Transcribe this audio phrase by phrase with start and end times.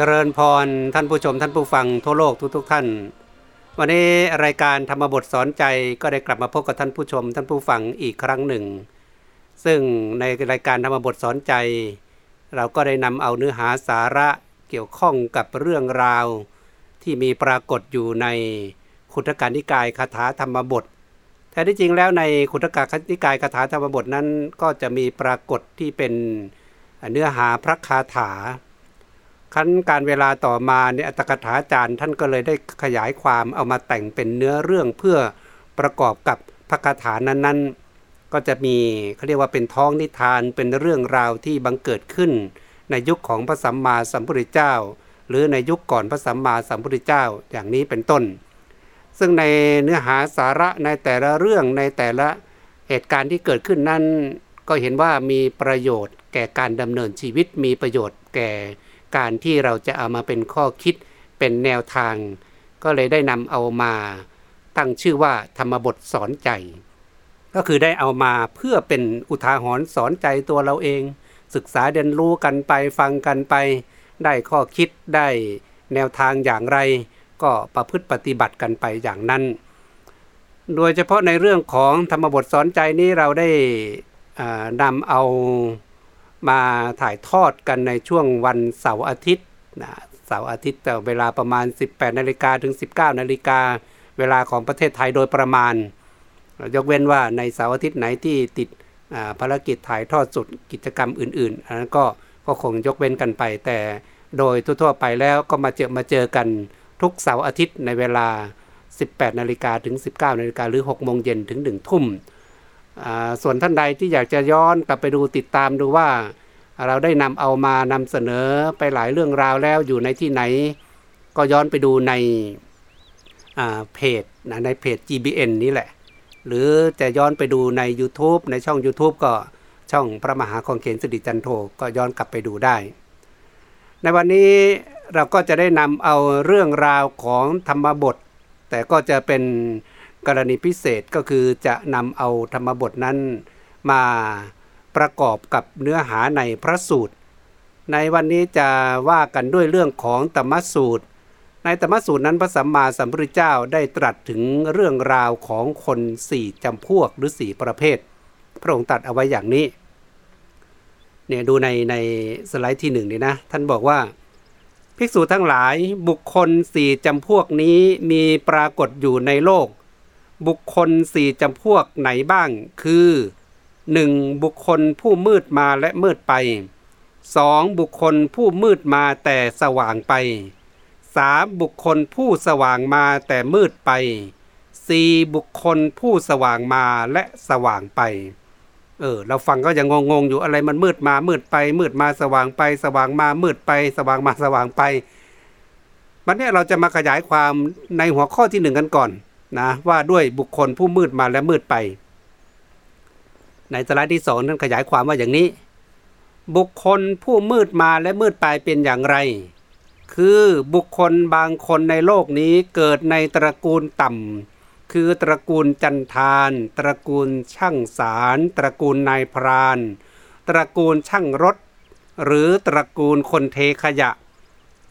[0.00, 2.86] จริญพรท่านผู้ชมท่านผู้ฟังทั่วโลกทุกๆทท่าน
[3.78, 4.08] วันนี้
[4.44, 5.64] รายการธรรมบทสอนใจ
[6.02, 8.64] ก็ได้กลับมาพบกับท่านผู้ชม ท่านผู้ฟังอีกครั้งหนึ่ง
[9.64, 9.80] ซึ่ง
[10.20, 11.52] ในรายการธรรมบทสอนใจ
[12.56, 14.28] เราก็ได้นำเอาเนื้อหาสาระ
[14.70, 16.26] เกี่ยวข้องกับเรื่องราว
[17.02, 18.26] ที่มีปรากฏอยู่ใน
[19.12, 20.84] ขุทการนิกายคาถาธรรมบท
[21.50, 22.22] แท้ที่จริงแล้วใน
[22.52, 24.26] ขุทการนิกายคาถาธรรมบทนั้น
[24.62, 26.12] ก็จะมีปรากฏที่เป็น
[27.10, 28.30] เนื้อหาพระคาถา
[29.54, 35.18] ขั้นการเวลาต่อมาเนี่ยอัตกถาจารย์ท่านก็เลยได้ขยายความเอามาแต่งเป็นเนื้อเรื่องเพื่อ
[35.78, 36.38] ประกอบกับ
[36.70, 38.76] พระคาถานั้นๆ ก็จะมี
[39.16, 42.32] เขาเรียกว่าเป็นท้องนิทานเป็นเรื่องราวที่บังเกิดขึ้น
[42.90, 44.72] ในยุคของพระสัมมาสัมพุทธเจ้า
[45.28, 48.24] หรือในยุคก่อนพระสัมมาสัมพุทธเจ้าอย่างนี้เป็นต้น
[49.18, 49.42] ซึ่งใน
[49.82, 52.28] เนื้อหาสาระในแต่ละเรื่องในแต่ละ
[52.88, 54.04] เหตุการณ์ที่เกิดขึ้นนั้น
[54.68, 58.50] ก็เห็นว่ามีประโยชน์แก่การดำเนินชีวิตมีประโยชน์แก่
[59.16, 60.94] การที่เราจะเอามาเป็นข้อคิด
[61.38, 62.14] เป็นแนวทาง
[62.82, 63.92] ก็เลยได้นำเอามา
[64.76, 66.50] ตั้งชื่อว่าธรรมบทสอนใจ
[67.54, 71.02] ก็คือได้เอามาเพื่อเป็นอุทาหรณ์สอนใจตัวเราเอง
[71.54, 73.54] ศึกษาเรียนรู้กันไปฟังกันไป
[74.24, 75.28] ได้ข้อคิดได้
[75.94, 76.78] แนวทางอย่างไร
[77.42, 79.42] ก็ประพฤติปฏิบัติกันไปอย่างนั้น
[80.76, 83.50] โดยเฉพาะในเรื่องของธรรมบทสอนใจนี้เราได้
[84.82, 85.22] นำเอา
[86.48, 86.60] มา
[87.00, 89.46] ถ่ายทอดกันในช่วงวันเสาร์อาทิตย์
[89.82, 89.92] นะ
[90.26, 93.60] เสาร์อาทิตย์แต่เวลาประมาณ 18นาฬิกาถึง 19นาฬิกา
[94.18, 95.74] เวลาของประเทศไทยโดยประมาณ
[96.74, 98.68] ยกเว้นว่าในเสาร์อาทิตย์ไหนที่ติด
[99.40, 102.04] ภารกิจถ่ายทอดสดกิจกรรมอื่นๆอันนั้นก็
[102.46, 103.78] ก็คงยกเว้นกันไป แต่
[104.38, 106.46] โดยทั่วๆไปแล้วก็มาเจอมาเจอกัน
[107.02, 108.26] ทุกเสาร์อาทิตย์ในเวลา
[108.82, 112.04] 18นาฬิกาถึง 19นาฬิกาหรือ 6 โมงเย็นถึง 1 ทุ่ม
[113.42, 116.08] ส่วนท่านใดที่อยากจะย้อนกลับไปดูติดตามดูว่า
[116.86, 118.48] เราได้นำเอามานำเสนอ
[118.78, 120.42] ไปหลายเรื่องราวแล้วอยู่ในที่ไหน
[121.36, 122.12] ก็ย้อนไปดูใน
[123.94, 125.88] เพจนะในเพจ GBN นี้แหละ
[126.46, 126.68] หรือ
[127.00, 129.32] จะย้อนไปดูใน YouTube ในช่อง YouTube ก็
[129.90, 131.48] ช่องพระมหาคองเขนสิริจันโท
[131.80, 132.76] ก็ย้อนกลับไปดูได้
[134.02, 134.52] ในวันนี้
[135.14, 136.16] เราก็จะได้นำเอา
[136.46, 138.16] เรื่องราวของธรรมบท
[138.70, 139.42] แต่ก็จะเป็น
[140.26, 143.18] กรณีพิเศษก็คือจะนำเอาธรรมบทนั้น
[143.90, 144.02] มา
[144.96, 147.14] ประกอบกับเนื้อหาในพระสูตร
[147.92, 148.68] ในวันนี้จะ
[149.08, 151.04] ว่ากันด้วยเรื่องของธรรมสูตร
[151.64, 154.42] ในธรรมสูตรนั้นพระสัมมาสัมพุทธเจ้าได้ตรัสถึง
[154.72, 157.98] เรื่องราวของคนสี่จำพวกหรือสี่ประเภท
[158.62, 159.66] พระองค์ตรัสเอาไว้อย่างนี้
[161.28, 161.94] เนี่ยดูในใน
[162.50, 163.98] สไลด์ที่หนึ่งนี่นะ ท่านบอกว่า
[164.96, 165.74] ภิกษุทั้งหลาย
[166.08, 167.78] บุคคลสี่จำพวกนี้
[168.10, 169.66] มีปรากฏอยู่ในโลก
[170.46, 172.50] บุคคลสี่จำพวกไหนบ้าง
[172.82, 173.10] คือ
[173.76, 174.42] 1.
[174.42, 176.32] บุคคลผู้มืดมาและมืดไป
[177.06, 177.78] 2.
[177.78, 180.12] บุคคลผู้มืดมาแต่สว่างไป
[180.86, 181.60] 3.
[181.60, 183.90] บุคคลผู้สว่างมาแต่มืดไป
[184.62, 185.34] 4.
[185.34, 188.00] บุคคลผู้สว่างมาและสว่างไป
[189.00, 194.82] เออ เราฟังก็ยังงงๆอยู่อะไรมันมืดมามืดไป มืดมาสว่างไป สว่างมามืดไป สว่างมาสว่างไป
[196.26, 197.52] วันนี้เราจะมาขยายความ
[197.98, 199.10] ในหัวข้อที่หนึ่งกันก่อน
[199.58, 201.74] นะว่าด้วยบุคคลผู้มืดมาและมืดไป
[203.72, 205.46] ในสไลด์ที่สองนั้นขยายความว่าอย่างนี้
[206.56, 209.16] บุคคลผู้มืดมาและมืดไปเป็นอย่างไร
[210.14, 210.42] คือ
[210.74, 219.78] บุคคลบางคนในโลกนี้เกิดในตระกูลต่ำคือตระกูลจันทาน ตระกูลช่างสาร ตระกูลนายพราน
[220.48, 221.56] ตระกูลช่างรถ
[222.24, 224.10] หรือตระกูลคนเทขยะ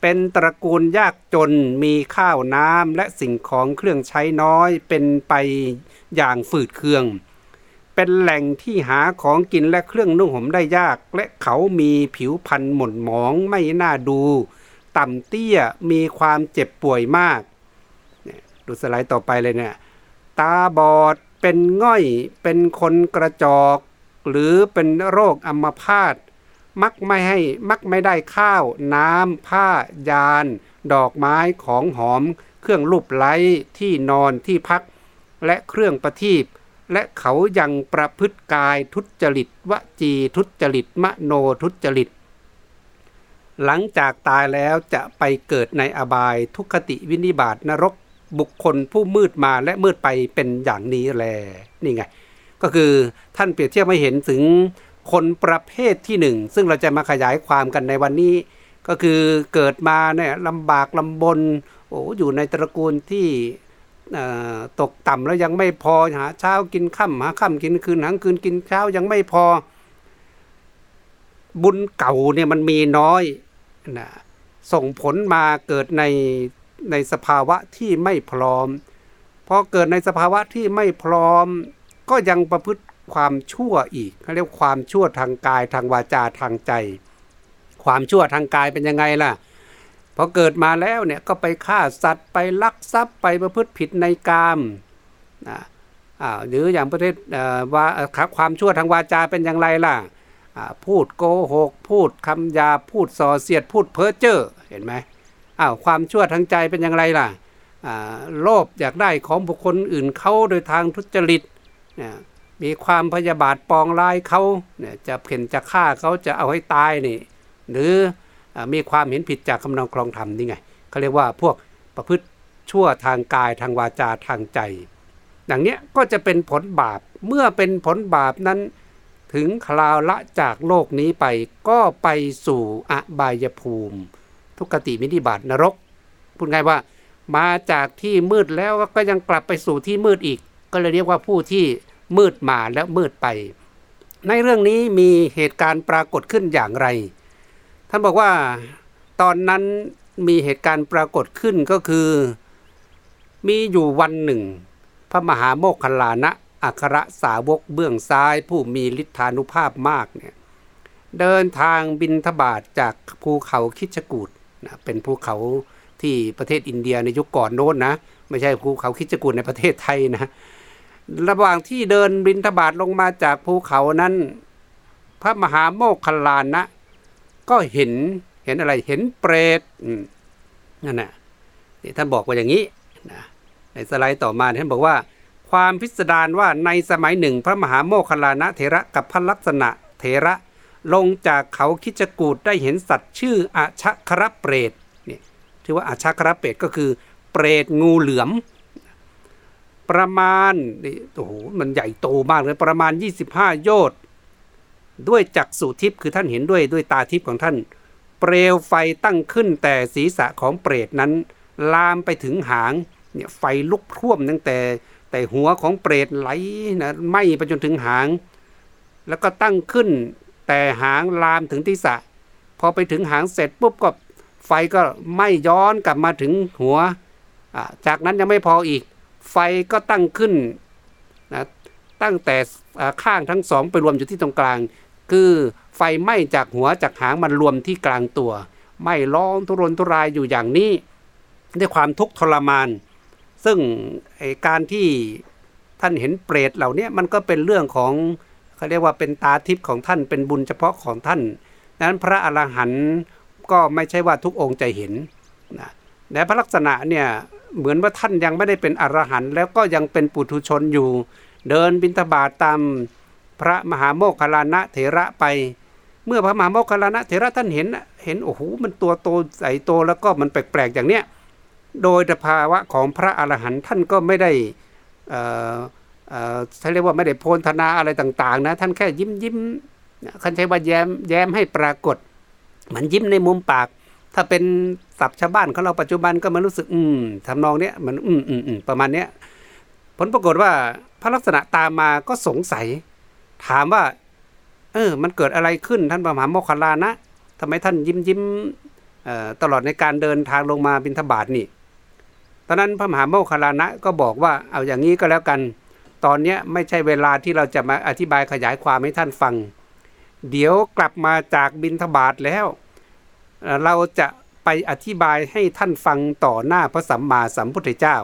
[0.09, 1.51] เป็นตระกูลยากจน
[1.83, 5.33] มีข้าวน้ำและสิ่งของเครื่องใช้น้อยเป็นไป
[6.15, 7.04] อย่างฝืดเคือง
[7.95, 14.21] เป็นแหล่งที่หาของกินและเครื่องนุ่งห่มได้ยาก และเขามีผิวพรรณหม่นหมองไม่น่าดู
[14.98, 15.57] ต่ำเตี้ย
[15.92, 17.39] มีความเจ็บป่วยมาก
[18.65, 19.75] ดูสไลด์ต่อไปเลยเนี่ย
[20.39, 22.04] ตาบอดเป็นง่อย
[22.44, 23.77] เป็นคนกระจอก
[24.30, 26.15] หรือเป็นโรคอัมพาต
[26.81, 27.39] มักไม่ให้
[27.69, 28.63] มักไม่ได้ข้าว
[28.94, 29.68] น้ำผ้า
[30.09, 30.45] ยาน
[30.94, 32.24] ดอกไม้ของหอม
[32.62, 33.33] เครื่องลูบไล้
[33.77, 34.81] ที่นอนที่พัก
[35.45, 36.45] และเครื่องประทีป
[36.94, 39.71] และเขายังประพฤติกายทุจริตว
[40.01, 41.31] จีทุจริตมโน
[41.63, 42.09] ทุจริต
[43.63, 47.94] หลังจากตายแล้วจะไปเกิดในอบายทุกขติวินิบาตนรก
[48.39, 51.25] บุคคลผู้มืดมาและมืดไปเป็นอย่างนี้แล
[51.83, 52.03] นี่ไง
[52.62, 52.91] ก็คือ
[53.38, 54.41] ท่านเปรียบเทียบให้เห็นถึง
[55.12, 58.36] คนประเภทที่หนึ่งซึ่งเราจะมาขยายความกันในวันนี้
[58.88, 59.19] ก็คือ
[59.54, 61.39] เกิดมาเนี่ยลำบากลำบน
[61.88, 63.27] โอ้อยู่ในตระกูลที่
[64.80, 69.45] ตกต่ำแล้วยังไม่พอหาเช้ากินค่ำหาค่ำกินคืนหางคืนกินเช้ายังไม่พอ
[71.63, 73.24] บุญเก่าเนี่ยมันมีน้อย
[73.98, 74.09] นะ
[74.74, 76.04] ส่งผลมาเกิดใน
[76.92, 78.68] ในสภาวะที่ไม่พร้อม
[79.48, 81.48] พอเกิดในสภาวะที่ไม่พร้อม
[82.09, 82.83] ก็ยังประพฤติ
[83.13, 86.71] ความชั่วอีกเขาเรียกความชั่วทางกายทางวาจาทางใจ
[87.83, 89.31] ความชั่วทางกายเป็นยังไงล่ะ
[90.15, 94.59] พอเกิดมาแล้วเนี่ยก็ไปฆ่าสัตว์ไปลักทรัพย์ไปประพฤติผิดในกาม
[95.48, 95.59] นะ
[96.21, 97.15] อ่าหรืออย่างประเทศ
[97.74, 97.86] ว่า
[98.38, 99.95] ความชั่วทางวาจาเป็นอย่างไรล่ะ
[100.86, 101.24] พูดโก
[101.54, 104.39] หก พูดคำยาพูดส่อเสียดพูดเพ้อเจ้อ
[104.69, 104.94] เห็นไหม
[105.59, 107.27] อ้าวความชั่วทางใจเป็นอย่างไรล่ะ
[108.42, 111.42] โลภอยากได้ของบุคคลอื่นเขาโดยทางทุจริต
[111.98, 112.13] เนี่ย
[112.63, 114.42] มีความพยาบาทปองร้ายเขา
[114.80, 117.19] เนี่ยจะเพ่นจะฆ่าเขาจะเอาให้ตายนี่
[117.71, 117.94] หรือ
[118.74, 120.56] มีความเห็นผิดจากคำนองครองธรรมนี่ไง
[120.89, 121.56] เขาเรียกว่าพวก
[121.95, 122.25] ประพฤติ
[122.71, 124.59] ชั่วทางกายทางวาจาทางใจ
[125.50, 128.59] ดังนี้ก็จะเป็นผลบาปเมื่อเป็นผลบาปนั้น
[129.33, 131.25] ถึงคราวละจากโลกนี้ไป
[131.69, 132.07] ก็ไป
[132.45, 134.00] สู่อบายภูมิ
[134.57, 135.74] ทุกติมินิบาตนรก
[136.38, 136.77] พูดง่ายว่า
[137.36, 140.39] มาจากที่มืดแล้วก็ยังกลับไปสู่ที่มืดอีก
[140.71, 141.65] ก็เลยเรียกว่าผู้ที่
[142.18, 143.27] มืดมาแล้วมืดไป
[144.27, 146.88] ในเรื่องนี้มีเหตุการณ์ปรากฏขึ้นอย่างไร
[147.89, 148.31] ท่านบอกว่า
[149.21, 149.63] ตอนนั้น
[150.27, 152.09] มีเหตุการณ์ปรากฏขึ้นก็คือ
[153.48, 154.42] มีอยู่วันหนึ่ง
[155.12, 156.31] พระมหาโมคคลานะ
[156.63, 160.36] อัครสาวกเบื้องซ้ายผู้มีฤทธานุภาพมากเนี่ย
[161.19, 162.94] เดินทางบินทบาทจาก
[163.24, 164.30] ภูเขาคิชกูด
[164.65, 165.36] นะเป็นภูเขา
[166.01, 167.94] ที่ประเทศอินเดียในยุคก่อนโน้นนะ
[168.30, 170.25] ไม่ใช่ภูเขาคิชกูดในประเทศไทยนะ
[171.30, 174.13] ระหว่างที่เดินบินทบาทลงมาจากภูเขานั้น
[175.21, 176.63] พระมหาโมคคลานะ
[177.50, 177.92] ก็เห็น
[178.45, 179.62] เห็นอะไรเห็นเปรต
[180.86, 181.12] นั่นแหละ
[181.83, 182.63] นี่ท่านบอกว่าอย่างนี้
[183.12, 183.21] นะ
[183.74, 184.95] ในสไลด์ต่อมาท่านบอกว่า
[185.50, 189.69] ความพิสดารว่าในสมัยหนึ่ง พระมหาโมคคลานะเถระกับพระลักษณะ
[190.00, 190.33] เถระ
[190.94, 194.71] ลงจากเขาคิจกูดได้เห็นสัตว์ชื่ออาชะครเปรต
[195.09, 195.19] นี่
[195.63, 196.89] ที่ว่าอาชะครเปรตก็คือ
[197.33, 198.30] เปรตงูเหลือม
[199.91, 200.53] ประมาณ
[200.85, 202.91] นี่โอ้โหมันใหญ่โตมากเลยประมาณ
[203.27, 203.99] 25 โยชน์
[205.09, 207.55] ด้วยจักสุทิพย์คือท่านเห็นด้วยด้วยตาทิพย์ของท่าน
[208.19, 208.73] เปลวไฟ
[209.05, 211.11] ตั้งขึ้นแต่ศีรษะของเปรตนั้น
[211.73, 212.73] ลามไปถึงหาง
[213.13, 214.57] เนี่ยไฟลุกท่วมตั้งแต่
[215.11, 216.29] แต่หัวของเปรตไหล
[216.81, 218.07] นะไหม้ไปจนถึงหาง
[219.07, 219.89] แล้วก็ตั้งขึ้น
[220.47, 221.95] แต่หางลามถึงที่สะ
[222.59, 223.89] พอไปถึงหางเสร็จปุ๊บก็
[224.45, 224.81] ไฟก็
[225.13, 226.77] ไหม้ย้อนกลับมาถึงหัว
[227.85, 228.83] จากนั้นยังไม่พออีก
[229.31, 229.37] ไฟ
[229.71, 230.33] ก็ตั้งขึ้น
[231.33, 231.43] นะ
[232.03, 232.37] ตั้งแต่
[233.03, 234.59] ข้างทั้งสองไปรวมอยู่ที่ตรงกลาง
[235.11, 235.31] คือ
[235.77, 238.31] ไฟไหม้จากหัวจากหางมันรวมที่กลางตัว
[238.81, 240.71] ไหม้ร้องทุรนทุรายอยู่อย่างนี้
[241.59, 242.69] ด้วยความทุกข์ทรมาน
[243.45, 243.57] ซึ่ง
[244.47, 244.87] การที่
[245.81, 247.93] ท่านเห็นเปรตเหล่านี้มันก็เป็นเรื่องของ
[248.55, 251.21] เขาเรียกว่าเป็นตาทิพย์ของท่านเป็นบุญเฉพาะของท่าน
[251.81, 252.85] นั้นพระอรหันต์
[253.51, 254.93] ก็ไม่ใช่ว่าทุกองค์จะเห็น
[255.59, 255.69] นะ
[256.11, 257.07] แต่พระลักษณะเนี่ย
[257.57, 260.90] เหมือนว่าท่านยังไม่ได้เป็นอรหันต์แล้วก็ยังเป็นปุถุชนอยู่
[261.49, 262.59] เดินบิณฑบาตตาม
[263.40, 265.26] พระมหาโมคคลานะเถระไป
[266.06, 267.68] เมื่อพระมหาโมคคลานะเถระท่านเห็น
[268.06, 269.09] เห็นโอ้โหมันตัวโต
[269.40, 271.04] ใสโตแล้วก็มันแปลกๆอย่างเนี้ย
[271.83, 274.31] โดยภาวะของพระอรหันต์ท่านก็ไม่ได้
[275.09, 275.21] เอ่
[275.56, 275.57] อ
[276.09, 279.37] เอ่อเขาเรียกว่าไม่ได้โพลธนาอะไรต่างๆนะท่านแค่ยิ้มยิ้ม
[280.23, 281.97] คันใช้ว่าแย้มแย้มให้ปรากฏ
[282.68, 283.68] เหมือนยิ้มในมุมปาก
[284.16, 284.44] ถ้าเป็น
[284.99, 286.97] ศัพท์ชาวบ้านของเราปัจจุบันก็มันรู้สึก อืม
[287.28, 289.07] ทำนองเนี้ยมันอืมอืมอืมประมาณเนี้ย
[289.97, 290.52] ผลปรากฏว่า
[291.02, 292.66] พระลักษณะตามมาก็สงสัย
[293.47, 293.83] ถามว่า
[294.73, 296.92] เออ มันเกิดอะไรขึ้นท่านพระมหาโมคคลานะ
[297.40, 298.21] ทำไมท่านยิ้มยิ้ม
[299.42, 301.45] ตลอดในการเดินทางลงมาบินทบาทนี่
[302.47, 305.40] ตอนนั้นพระมหาโมคคลานะก็บอกว่าเอาอย่างนี้ก็แล้วกัน
[306.06, 309.35] ตอนนี้ไม่ใช่เวลาที่เราจะมาอธิบายขยายความให้ท่านฟัง
[310.31, 312.45] เดี๋ยวกลับมาจากบินทบาทแล้ว
[313.63, 314.07] เราจะ
[314.44, 317.97] ไปอธิบายให้ท่านฟังต่อหน้าพระสัมมาสัมพุทธเจ้า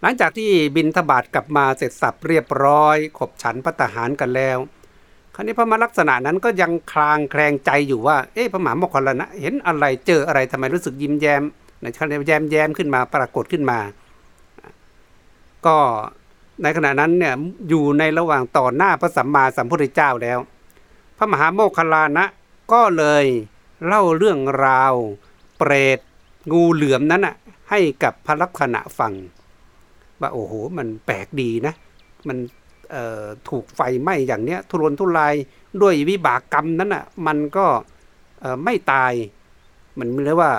[0.00, 4.58] หลังจากที่บินทบาทกลับมาเสร็จสับเรียบร้อย ขบฉันพระทหารกันแล้ว
[5.34, 11.42] คราวนี้พระมาลักษณะนั้นก็ยังคลางแคลงใจอยู่ว่า เอ๊ะพระมหามคลนะ เห็นอะไรเจออะไรทำไมรู้สึกยิ้มแย้ม
[11.82, 13.78] ในขณะแย้มแย้มขึ้นมาปรากฏขึ้นมา
[15.66, 15.78] ก็
[16.62, 17.34] ในขณะนั้นเนี่ย
[17.68, 20.38] อยู่ในระหว่างต่อหน้าพระสัมมาสัมพุทธเจ้าแล้ว
[21.18, 22.24] พระมหาโมคคลานะ
[22.72, 23.24] ก็เลย
[23.86, 24.94] เล่าเรื่องราว
[25.58, 25.98] เปรต
[26.52, 27.34] งูเหลือมนั้นอะ
[27.70, 29.12] ให้กับพระลักษณะฟัง
[30.20, 31.74] ว่าโอ้โหมันแปลกดีนะ
[32.28, 32.38] มัน
[33.48, 35.34] ถูกไฟไหม้อย่างเนี้ย ทุรนทุราย
[35.82, 37.66] ด้วยวิบากกรรมนั้นอะมันก็
[38.64, 39.12] ไม่ตาย
[39.98, 40.52] มันเรียกว่า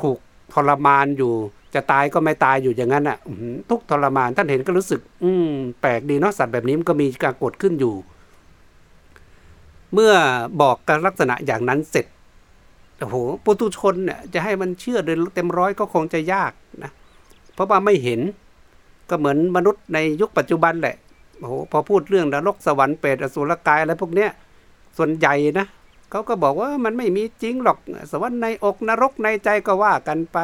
[0.00, 0.18] ถูก
[0.52, 1.32] ทรมานอยู่
[1.74, 3.18] จะตายก็ไม่ตายอยู่อย่างนั้นอะ
[3.70, 7.94] ทุกทรมานท่านเห็นก็รู้สึก อืมแปลกดีเนาะสัตว์แบบนี้มันก็มีการกดขึ้นอยู่
[9.94, 10.12] เมื่อ
[10.62, 12.06] บอกกันลักษณะอย่างนั้นเสร็จ
[12.98, 16.52] โอ้โหปุตุชนเนี่ยจะให้มันเชื่อโดยเต็มร้อยก็คงจะยาก
[16.82, 16.90] นะ
[17.54, 18.20] เพราะว่าไม่เห็น
[19.10, 20.96] ก็เหมือนมนุษย์ในยุคปัจจุบันแหละ
[21.38, 24.30] โอ้โหพอพูดเรื่องนรกสวรรค์เปรตอสุรกายอะไรพวกเนี้ย
[24.98, 25.66] ส่วนใหญ่นะ
[26.10, 27.78] เขาก็บอกว่ามันไม่มีจริงหรอก
[28.12, 30.38] สวรรค์ในอกนรกในใจก็ว่ากันไป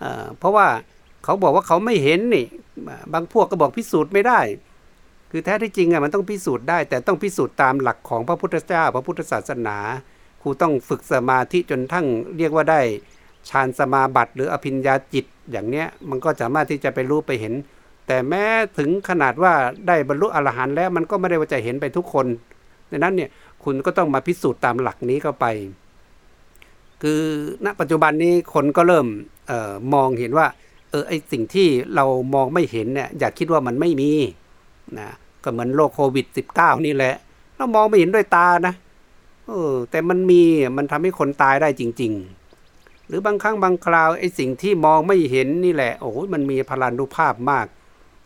[0.00, 0.66] เเพราะว่า
[1.24, 2.46] เขาบอกว่าเขาไม่เห็นนี่
[3.12, 4.40] บางพวกก็บอกพิสูจน์ไม่ได้
[5.36, 9.76] คือแท้ที่จริงอะมันต้องพิสูจน์ได้ แต่ต้องพิสูจน์ตามหลักของพระพุทธเจ้า พระพุทธศาสนา
[10.42, 12.06] ครูต้องฝึกสมาธิจนทั้ง
[12.38, 12.80] เรียกว่าได้
[13.48, 17.54] ฌานสมาบัติหรืออภิญญาจิตอย่างเนี้ยมันก็สามารถที่จะไปรู้ไปเห็น
[18.06, 18.44] แต่แม้
[18.78, 19.54] ถึงขนาดว่า
[19.86, 22.26] ได้บรรลุอรหันต์แล้วมันก็ไม่ได้ว่าจะเห็นไปทุกคน
[22.90, 23.30] ดังนั้นเนี่ย
[23.64, 25.46] คุณก็ต้องมาพิสูจน์ตามหลักนี้เข้าไป
[27.02, 27.20] คือ
[27.64, 29.06] ณปัจจุบันนี้คนก็เริ่ม
[29.50, 30.46] ออมองเห็นว่า
[30.90, 34.12] เออไอสิ่งที่เรามองไม่เห็นเนี่ยอย่าคิดว่ามันไม่มี
[34.98, 35.10] นะ
[35.44, 37.14] ก็เหมือนโรคโควิด -19 นี่แหละ
[37.56, 38.74] เรามองไม่เห็นด้วยตานะ
[39.46, 40.40] เออแต่มันมี
[40.76, 42.12] มันทำให้คนตายได้จริง
[42.60, 47.66] ๆ หรือบางครั้งบางคราวไอ้สิ่งที่มองไม่เห็นนี่แหละ โอ้โหมันมีพลานุภาพมาก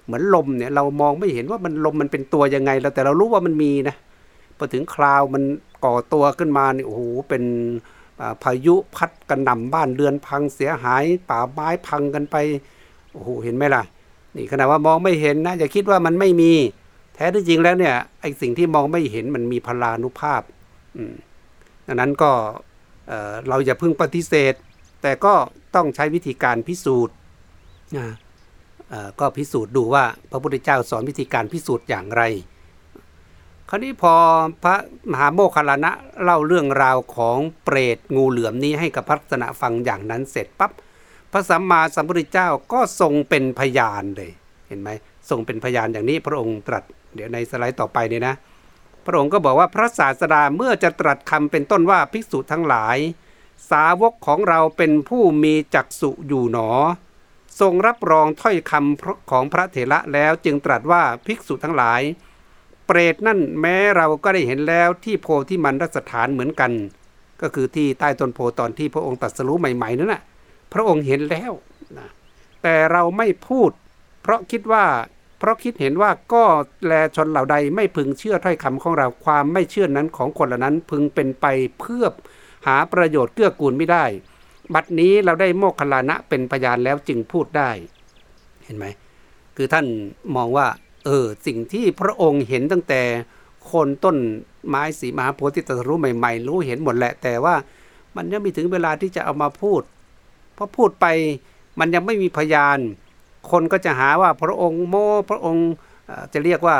[0.04, 3.96] เหมือนลมเนี่ย เรามองไม่เห็นว่ามันลมมันเป็นตัวยังไงแล้วแต่เรารู้ว่ามันมีนะ
[4.58, 5.42] พอถึงคราวมัน
[5.84, 7.44] ก่อตัวขึ้นมานี่โอ้โหเป็น
[8.42, 12.36] พายุพัดกระหน่ำบ้านเรือนพังเสียหาย ป่าไม้พังกันไป
[13.12, 13.82] โอ้โหเห็นไหมล่ะ
[14.36, 16.52] นี่ขนาดว่ามองไม่เห็นนะอย่าคิดว่ามันไม่มี
[17.18, 20.42] แท้ที่จริงแล้วเนี่ยไอ้สิ่งที่มองไม่เห็นมันมีพลานุภาพ
[21.86, 22.32] ดังนั้นก็
[23.48, 24.54] เราอย่าพึ่งปฏิเสธ
[25.02, 25.34] แต่ก็
[25.74, 27.14] ต้องใช้วิธีการพิสูจน์
[29.20, 32.22] ก็พิสูจน์ดูว่าพระพุทธเจ้าสอนวิธีการพิสูจน์อย่างไร
[33.68, 34.14] คราวนี้พอ
[34.62, 34.76] พระ
[35.10, 40.72] มหาโมคคัลานะเล่าเรื่องราวของเปรตงูเหลือมนี้ให้กับพระสนะฟังอย่างนั้นเสร็จปับ๊บ
[41.32, 44.30] พระสัมมาสัมพุทธเจ้าก็ทรงเป็นพยานเลย
[44.68, 44.90] เห็นไหม
[45.30, 48.34] ทรงเป็นพยานอย่างนี้พระองค์ตรัส เดี๋ยวในสไลด์ต่อไปเนี่ยนะ
[49.06, 52.98] พระองค์ก็บอกว่าพระศาสดาเมื่อจะตรัสคำเป็นต้นว่าภิกษุทั้งหลาย
[53.70, 56.70] สาวกของเราเป็นผู้มีจักษุอยู่หนอ
[57.60, 62.00] ทรงรับรองถ้อยคำของพระเถระแล้วจึงตรัสว่าภิกษุทั้งหลาย
[62.86, 66.72] เปรตนั่นแม้เราก็ได้เห็นแล้วที่โพธิมันรัสถานเหมือนกัน
[67.42, 70.22] ก็คือที่ใต้ต้นโพตอนที่พระองค์ตรัสรู้ใหม่ๆนั่นแหะ
[70.72, 71.52] พระองค์เห็นแล้ว
[71.98, 72.08] นะ
[72.62, 73.70] แต่เราไม่พูด
[74.22, 74.84] เพราะคิดว่า
[75.38, 76.44] เพราะคิดเห็นว่าก็
[76.86, 81.46] แลชนเหล่าใดไม่พึงเชื่อถ้อยคำของเราความไม่เชื่อนั้นของคนเหล่านั้นพึงเป็นไป
[81.80, 82.04] เพื่อ
[82.66, 84.04] หาประโยชน์เกื้อกูลไม่ได้
[84.74, 87.70] บัดนี้เราได้โมกขลานะเป็นพยานแล้วจึงพูดได้
[88.64, 88.86] เห็นไหม
[89.56, 89.86] คือท่าน
[90.36, 90.66] มองว่า
[91.04, 93.02] เออ สิ่งที่พระองค์เห็นตั้งแต่
[93.72, 94.16] คนต้น
[94.68, 97.54] ไม้สีมหาโพธิตรรู้ใหม่ๆ รู้เห็นหมดแหละ แต่ว่า
[98.16, 99.82] มันยังไม่ถึงเวลาที่จะเอามาพูด
[100.54, 101.06] เพราะพูดไป
[101.78, 102.78] มันยังไม่มีพยาน
[103.52, 104.94] คนก็จะหาว่าพระองค์โม
[105.30, 105.68] พระองค์
[106.32, 106.78] จะเรียกว่า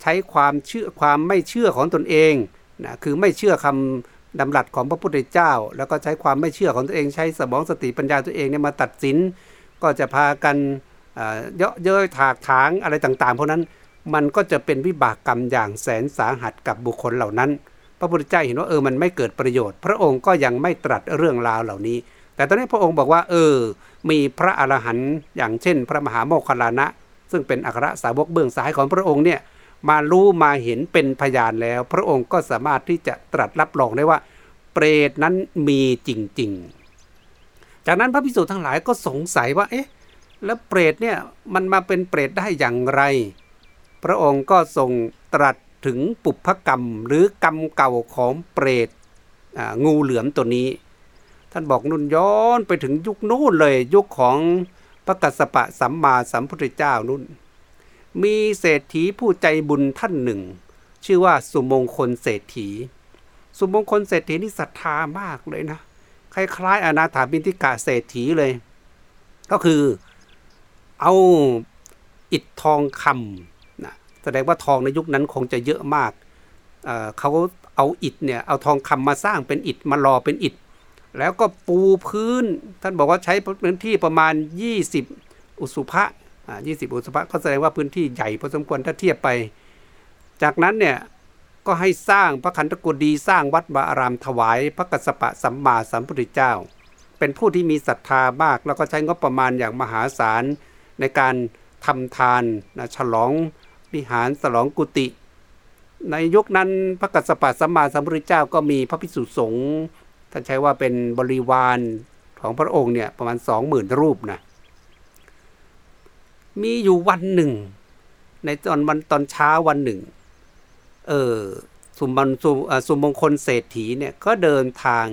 [0.00, 2.34] ใช้ความเชื่อความไม่เชื่อของตนเอง
[2.84, 9.16] นะคือไม่เชื่อคำดำรัสของพระพุทธเจ้า แล้วก็ใช้ความไม่เชื่อของตัวเองใช้สมองสติปัญญาตัวเองเนี่ยมาตัดสิน
[9.82, 10.56] ก็จะพากัน
[11.58, 13.62] เยอะเย้ยถากถางอะไรต่างๆ เพราะนั้น
[14.14, 17.50] มันก็จะเป็นวิบากกรรมอย่างแสนสาหัสกับบุคคลเหล่านั้น
[17.98, 21.98] พระพุทธเจ้าเห็นว่าเออมันไม่เกิดประโยชน์ พระองค์ก็ยังไม่ตรัสเรื่องราวเหล่านี้
[22.36, 23.54] แต่ตอนนี้พระองค์บอกว่าเออ
[24.10, 26.86] มีพระอรหันต์อย่างเช่น พระมหาโมคคลานะ
[27.30, 29.40] ซึ่งเป็นอัครสาวกเบื้องซ้ายของพระองค์เนี่ย
[29.88, 34.18] มารู้มาเห็นเป็นพยานแล้ว พระองค์ก็สามารถที่จะตรัสรับรองได้ว่า
[34.72, 35.34] เปรตนั้น
[35.68, 36.50] มีจริง
[37.18, 39.86] ๆ จากนั้นพระพิสุทั้งหลายก็สงสัยว่าเอ๊ะ
[40.44, 41.16] แล้วเปรตเนี่ย
[41.54, 43.02] มันมาเป็นเปรตได้อย่างไร
[44.04, 44.90] พระองค์ก็ทรง
[45.34, 45.56] ตรัส
[45.86, 48.88] ถึงปุพกรรมหรือกรรมเก่าของเปรต
[49.84, 50.68] งูเหลือมตัวนี้
[51.52, 54.38] ท่านบอกนุ่นย้อนไปถึงยุคนู้นเลย ยุคของ
[55.06, 57.22] พระกัสสปะสัมมาสัมพุทธเจ้านุ่น
[58.22, 60.40] มีเศรษฐีผู้ใจบุญท่านหนึ่ง
[61.04, 62.68] ชื่อว่าสุมงคลเศรษฐี
[63.58, 65.80] สุมงคลเศรษฐีนี่ศรัทธามากเลยนะ
[66.34, 68.52] คล้ายๆ อนาถาบินทิกาเศรษฐีเลย
[69.50, 69.82] ก็คือ
[71.02, 71.14] เอา
[72.32, 76.12] อิฐทองคำนะแสดงว่าทองในยุคนั้นคงจะเยอะมาก
[76.84, 77.30] เเขา
[77.76, 80.54] เอาอิฐเนี่ยเอาทองคำมาสร้างเป็นอิฐมารอเป็นอิฐ
[81.18, 82.44] แล้วก็ปูพื้น
[82.82, 84.34] ท่านบอกว่าใช้พื้นที่ประมาณ
[84.96, 86.04] 20 อุสุภะ
[86.48, 89.28] อ่า20อุสุภะก็แสดงว่าพื้นที่ใหญ่พอสมควรถ้าเทียบไป
[90.42, 90.98] จากนั้นเนี่ย
[91.66, 96.52] ก็ให้สร้างพระคันธกุฎีสร้างวัดบาอารามถวาย พระกัสสปะสัมมาสัมพุทธเจ้า
[97.18, 100.44] เป็นผู้ที่มีศรัทธามาก แล้วก็ใช้งบประมาณอย่างมหาศาล
[101.00, 101.34] ในการ
[101.86, 102.42] ทำทาน
[102.78, 103.32] นะฉลอง
[103.94, 105.06] วิหารฉลองกุฏิ
[106.10, 109.66] ในยุคนั้นพระกัสสปะสัมมาสัมพุทธเจ้าก็มีพระภิกษุสงฆ์
[110.32, 111.78] ท่านใช้ว่าเป็นบริวาร
[112.40, 114.40] ของพระองค์เนี่ยประมาณสองหมื่นรูปนะ
[116.62, 117.52] มีอยู่วันหนึ่ง
[118.44, 120.00] ในตอนวันตอนเช้าวันหนึ่ง
[121.08, 121.38] เออ
[121.98, 122.50] สุมบันสุ
[122.86, 125.06] สุมงคลเศรษฐีเนี่ยก็เดินทาง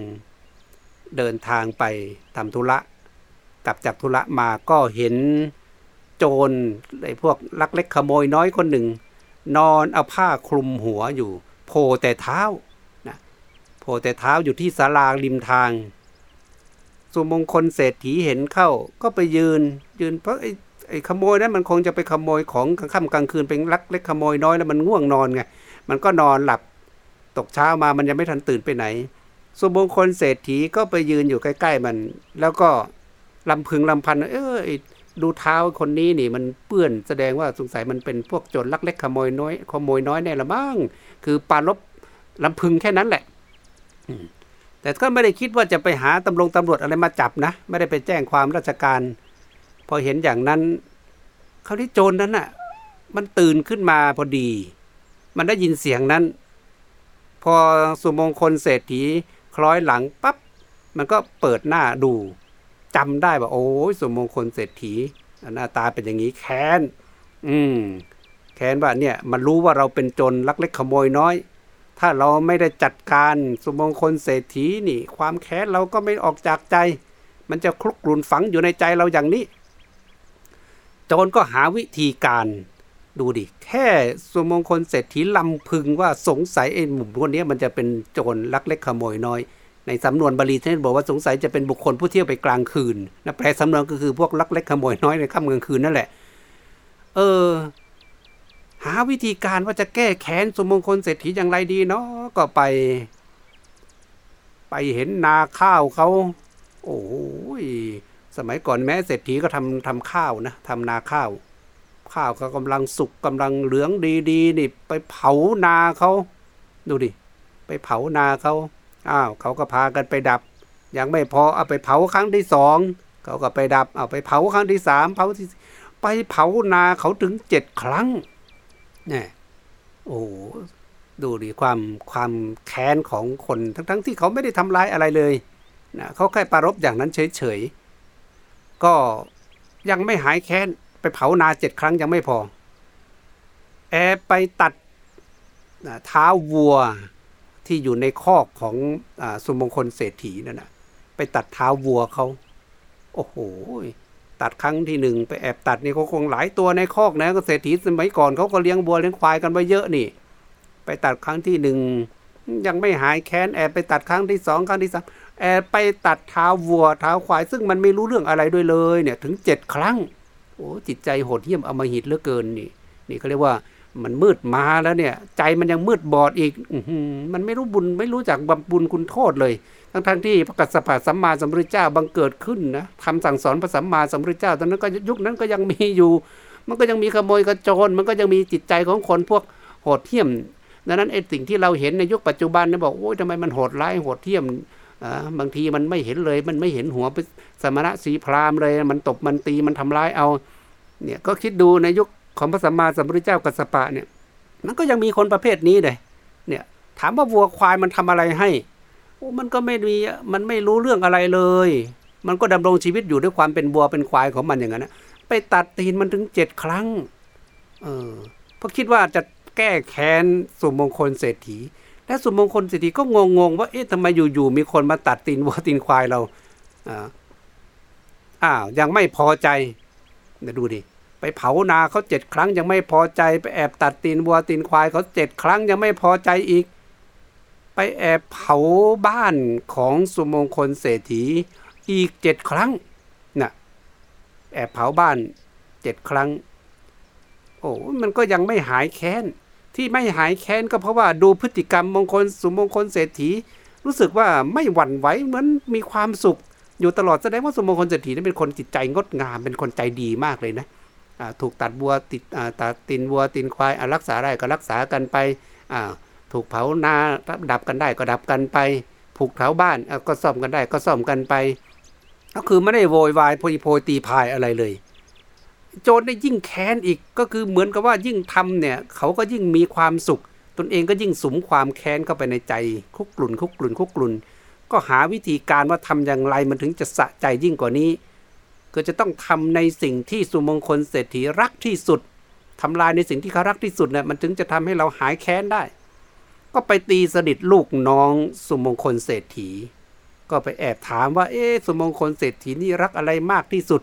[1.18, 1.84] เดินทางไป
[2.36, 2.78] ทำธุระ
[3.66, 5.16] กลับจากธุระมาก็เห็น
[6.18, 6.52] โจร
[7.04, 8.86] ไอ้พวกลักเล็กขโมยน้อยคนหนึ่ง
[9.58, 11.32] นอนเอาผ้าคลุมหัวอยู่
[11.68, 12.42] โผล่แต่เท้า
[13.80, 15.72] โผล่แต่เท้าอยู่ที่ศาลาริมทาง
[17.14, 18.70] สุมงคลเศรษฐีเห็นเข้า
[19.02, 19.62] ก็ไปยืน
[20.02, 20.52] ยืนเพราะไอ้
[20.90, 25.42] ไอ้ขโมยนั้นมันคงจะไปขโมยของกลางค่ำกลางคืนเป็นลักเล็กขโมยน้อยแล้วมันง่วงนอนไง
[25.90, 26.62] มันก็นอนหลับ
[27.38, 28.86] ตกเช้ามามันยังไม่ทันตื่นไปไหน
[29.60, 31.96] สุมงคลเศรษฐีก็ไปยืนอยู่ใกล้ ๆ มัน
[32.42, 32.70] แล้วก็
[33.50, 34.58] ลำพึงลำพัน เออ
[35.22, 40.76] ดูเท้าคนนี้นี่มันเปื้อนแสดงว่าสงสัยมันเป็นพวกโจรลักเล็กขโมยน้อยขโมยน้อยแน่ละมั้ง
[41.26, 41.78] คือปาลบ
[42.44, 43.24] ลำพึงแค่นั้นแหละ
[44.82, 49.02] แต่ก็ไม่ได้คิดว่าจะไปหาตำรวจตำรวจอะไรมาจับนะ ไม่ได้ไปแจ้งความราชการ
[49.88, 50.62] พอเห็นอย่างนั้น
[51.64, 52.48] เขาที่โจรนั้นน่ะ
[53.16, 54.50] มันตื่นขึ้นมาพอดี
[55.38, 56.24] มันได้ยินเสียงนั้น
[57.44, 57.56] พอ
[58.02, 59.04] สุมงคลเศรษฐี
[59.56, 60.36] คล้อยหลังปับ๊บ
[60.98, 62.14] มันก็เปิดหน้าดู
[62.96, 64.94] จำได้ว่าโอ้ยสมมงคลเศรษฐี
[65.56, 66.82] หน้าตาเป็นอย่างนี้แค้น
[67.48, 67.78] อืม
[68.56, 71.36] แค้นว่าเนี่ย มันรู้ว่าเราเป็นจนลักเล็กขโมยน้อย
[72.00, 76.78] ถ้าเราไม่ได้จัดการสมมงคลเศรษฐีนี่ ความแค้นเราก็ไม่ออกจากใจ
[77.50, 79.44] มันจะคลุกกลุ่นฝังอยู่ในใจเราอย่างนี้
[81.08, 82.48] โจรก็หาวิธีการ
[83.20, 83.88] ดูดิ แค่
[84.34, 89.40] สมมงคลเศรษฐีลำพึงว่าสงสัยไอ้หมุ่มพวกนี้มันจะเป็นโจรลักเล็กขโมยน้อย
[89.88, 96.08] ในสำนวนบาลีท่านบอกว่าสงสัยจะเป็นบุคคลผู้เที่ยวไปกลางคืนนะแปลสำนวนก็คือพวกลักเล็กขโมยน้อยในค่ำกลางคืนนั่นแหละ
[97.16, 97.46] เออ
[98.86, 102.06] หาวิธีการว่าจะแก้แค้นสมมงคลเศรษฐีอย่างไรดีเนาะ
[102.38, 102.62] ก็ไป
[104.70, 106.08] ไปเห็นนาข้าวเขา
[106.86, 107.02] โอ้
[107.62, 107.64] ย
[108.38, 111.30] สมัยก่อนแม้เศรษฐีก็ทำทำข้าวนะทำนาข้าว
[112.14, 113.92] ข้าวเขากำลังสุกกำลังเหลือง
[114.30, 115.32] ดีๆนี่ ไปเผา
[115.66, 116.12] นาเขา
[116.90, 117.10] ดูดิ
[117.68, 118.54] ไปเผานาเขา
[119.10, 120.42] อ้าวเขาก็พากันไปดับ
[120.98, 122.78] ยังไม่พอเอาไปเผาครั้งที่สอง
[123.24, 125.48] เขาก็ไปดับเอาไปเผาครั้งที่สามเผาที่
[126.02, 128.08] ไปเผานาเขาถึงเจ็ดครั้ง
[129.10, 129.28] เนี่ย
[130.08, 130.22] โอ้
[131.24, 131.80] ดูดิความ
[132.12, 132.32] ความ
[132.68, 135.34] แค้นของคนทั้งทั้งที่เขาไม่ได้ทำร้ายอะไรเลย
[136.00, 138.94] นะเขาแค่ปารบอย่างนั้นเฉยๆก็
[139.90, 140.68] ยังไม่หายแค้น
[141.02, 142.38] ไปเผานาเจ็ดครั้งยังไม่พอ
[143.92, 143.96] แอ
[144.28, 144.74] ไปตัด
[146.06, 146.76] เท้าวัว
[147.68, 148.76] ที่อยู่ในคอกของ
[149.22, 150.70] อสุมงคลเศรษฐีนั่นนะ
[151.16, 152.26] ไปตัดเท้าวัวเขา
[153.16, 153.36] โอ้โห
[154.42, 160.08] ตัดครั้งที่หนึ่งไปแอบตัดนี่เขาคงหลายตัวในคอกนะก็เศรษฐีสมัยก่อนเขาก็เลี้ยงวัวเลี้ยงควายกันไว้เยอะนี่
[160.86, 161.78] ไปตัดครั้งที่หนึ่ง
[162.68, 165.04] ยังไม่หายแค้นแอบไปตัดครั้งที่สองครั้งที่สาม
[165.42, 169.98] แอบไปตัดเท้าวัวเท้าควาย ซึ่งมันไม่รู้เรื่องอะไรด้วยเลยเนี่ยถึงเจ็ดครั้ง
[170.56, 172.70] โอ้จิตใจโหดเหี้ยมอมหิตเหลือเกินนี่
[173.10, 173.54] นี่เขาเรียกว่า
[174.04, 176.74] มันมืดมาแล้วเนี่ย ใจมันยังมืดบอดอีกอ
[177.34, 179.54] มันไม่รู้บุญไม่รู้จักบำบุญคุณโทษเลย
[179.92, 186.12] ทั้งทั้งที่พระกัสสปะสัมมาสัมพุทธเจ้าบังเกิดขึ้นนะทำสั่งสอนพระสัมมาสัมพุทธเจ้าตอนนั้นก็ยุคนั้นก็ยังมีอยู่
[186.68, 189.44] มันก็ยังมีขโมยกระโจน มันก็ยังมีจิตใจของคนพวก
[189.84, 190.28] โหดเหี้ยม
[190.88, 194.44] ดังนั้นไอ้สิ่งที่เราเห็นในยุคปัจจุบันเนี่ยบอกโอ้ยทำไมมันโหดร้ายโหดเหี้ยม
[195.04, 197.06] อ่าบางทีมันไม่เห็นเลย มันไม่เห็นหัว
[197.62, 200.28] สมณะสีพรามเลย มันตบมันตีมันทำร้ายเอา
[201.04, 202.08] เนี่ยก็คิดดูในยุค
[202.40, 204.08] ของพระสัมมาสัมพุทธเจ้ากัสสปะเนี่ย
[204.66, 205.96] มันก็ยังมีคนประเภทนี้เลย
[206.48, 206.64] เนี่ย
[207.00, 208.50] ถามว่าวัวควายมันทำอะไรให้
[209.16, 209.96] โอ้มันก็ไม่มี
[210.34, 211.70] มันไม่รู้เรื่องอะไรเลย
[212.28, 214.92] มันก็ดำรงชีวิตอยู่ด้วยความเป็นวัวเป็นควายของมันอย่างนั้นนะ
[215.28, 216.88] ไปตัดตีนมันถึงเจ็ดครั้ง
[217.84, 218.14] เออ
[218.58, 219.22] เพราะคิดว่าจะ
[219.58, 220.26] แก้แค้น
[220.62, 221.58] สุมงคลเศรษฐี
[222.06, 223.04] และสุมงคลเศรษฐีก็
[223.40, 226.20] งงๆว่าเอ๊ะทำไมอยู่ๆมีคนมาตัดตีนวัวตีนควายเรา
[226.90, 227.06] อ่า
[228.44, 229.48] อ้าวยังไม่พอใจ
[230.44, 230.80] เดี๋ยวดูดิ
[231.20, 236.66] ไปเผานาเขาเจ็ดครั้งยังไม่พอใจ ไปแอบตัดตีนวัวตีนควายเขาเจ็ดครั้งยังไม่พอใจอีก
[237.76, 238.58] ไปแอบเผา
[239.08, 239.36] บ้าน
[239.76, 241.24] ของสุมงคลเศรษฐี
[241.92, 242.72] อีกเจ็ดครั้ง
[243.42, 243.52] น่ะ
[244.54, 245.18] แอบเผาบ้าน
[245.84, 246.30] เจ็ดครั้ง
[247.60, 249.24] โอ้มันก็ยังไม่หายแค้น
[249.76, 253.30] ที่ไม่หายแค้นก็เพราะว่าดูพฤติกรรมมงคลสุมงคลเศรษฐี
[253.86, 256.38] รู้สึกว่าไม่หวั่นไหวเหมือนมีความสุข
[256.80, 260.66] อยู่ตลอดแสดงว่าสุมงคลเศรษฐีนั้นเป็นคนจิตใจงดงามเป็นคนใจดีมากเลยนะ
[261.42, 262.24] ถูกตัดบัวติด
[262.60, 265.18] ตัดตินวัวตินควายรักษาได้ก็รักษากันไป
[266.34, 266.96] ถูกเผานา
[267.52, 268.58] ดับกันได้ก็ดับกันไป
[269.18, 269.78] ผูกเผาบ้าน
[270.08, 271.34] ก็ซ่อมกันได้ก็ซ่อมกันไป
[272.36, 274.74] ก็คือไม่ได้โวยวายโพยโพยตีพายอะไรเลย
[275.84, 280.22] โจรได้ยิ่งแค้นอีกก็คือเหมือนกับว่ายิ่งทำเนี่ยเขาก็ยิ่งมีความสุข
[280.58, 282.54] ตนเองก็ยิ่งสมความแค้นเข้าไปในใจ
[282.96, 284.14] คุกกลุ่นคุกกลุ่นคุกกลุ่น
[284.72, 287.90] ก็หาวิธีการว่าทำอย่างไรมันถึงจะสะใจยิ่งกว่านี้
[288.76, 292.00] ก็จะต้องทำในสิ่งที่สุมงคลเศรษฐีรักที่สุด
[292.62, 295.64] ทำลายในสิ่งที่เขารักที่สุดเนี่ยมันถึงจะทำให้เราหายแค้นได้
[296.54, 298.14] ก็ไปตีสนิทลูกน้อง
[298.48, 299.50] สุมงคลเศรษฐี
[300.30, 303.82] ก็ไปแอบถามว่า เอ๊สุมงคลเศรษฐีนี่รักอะไรมากที่สุด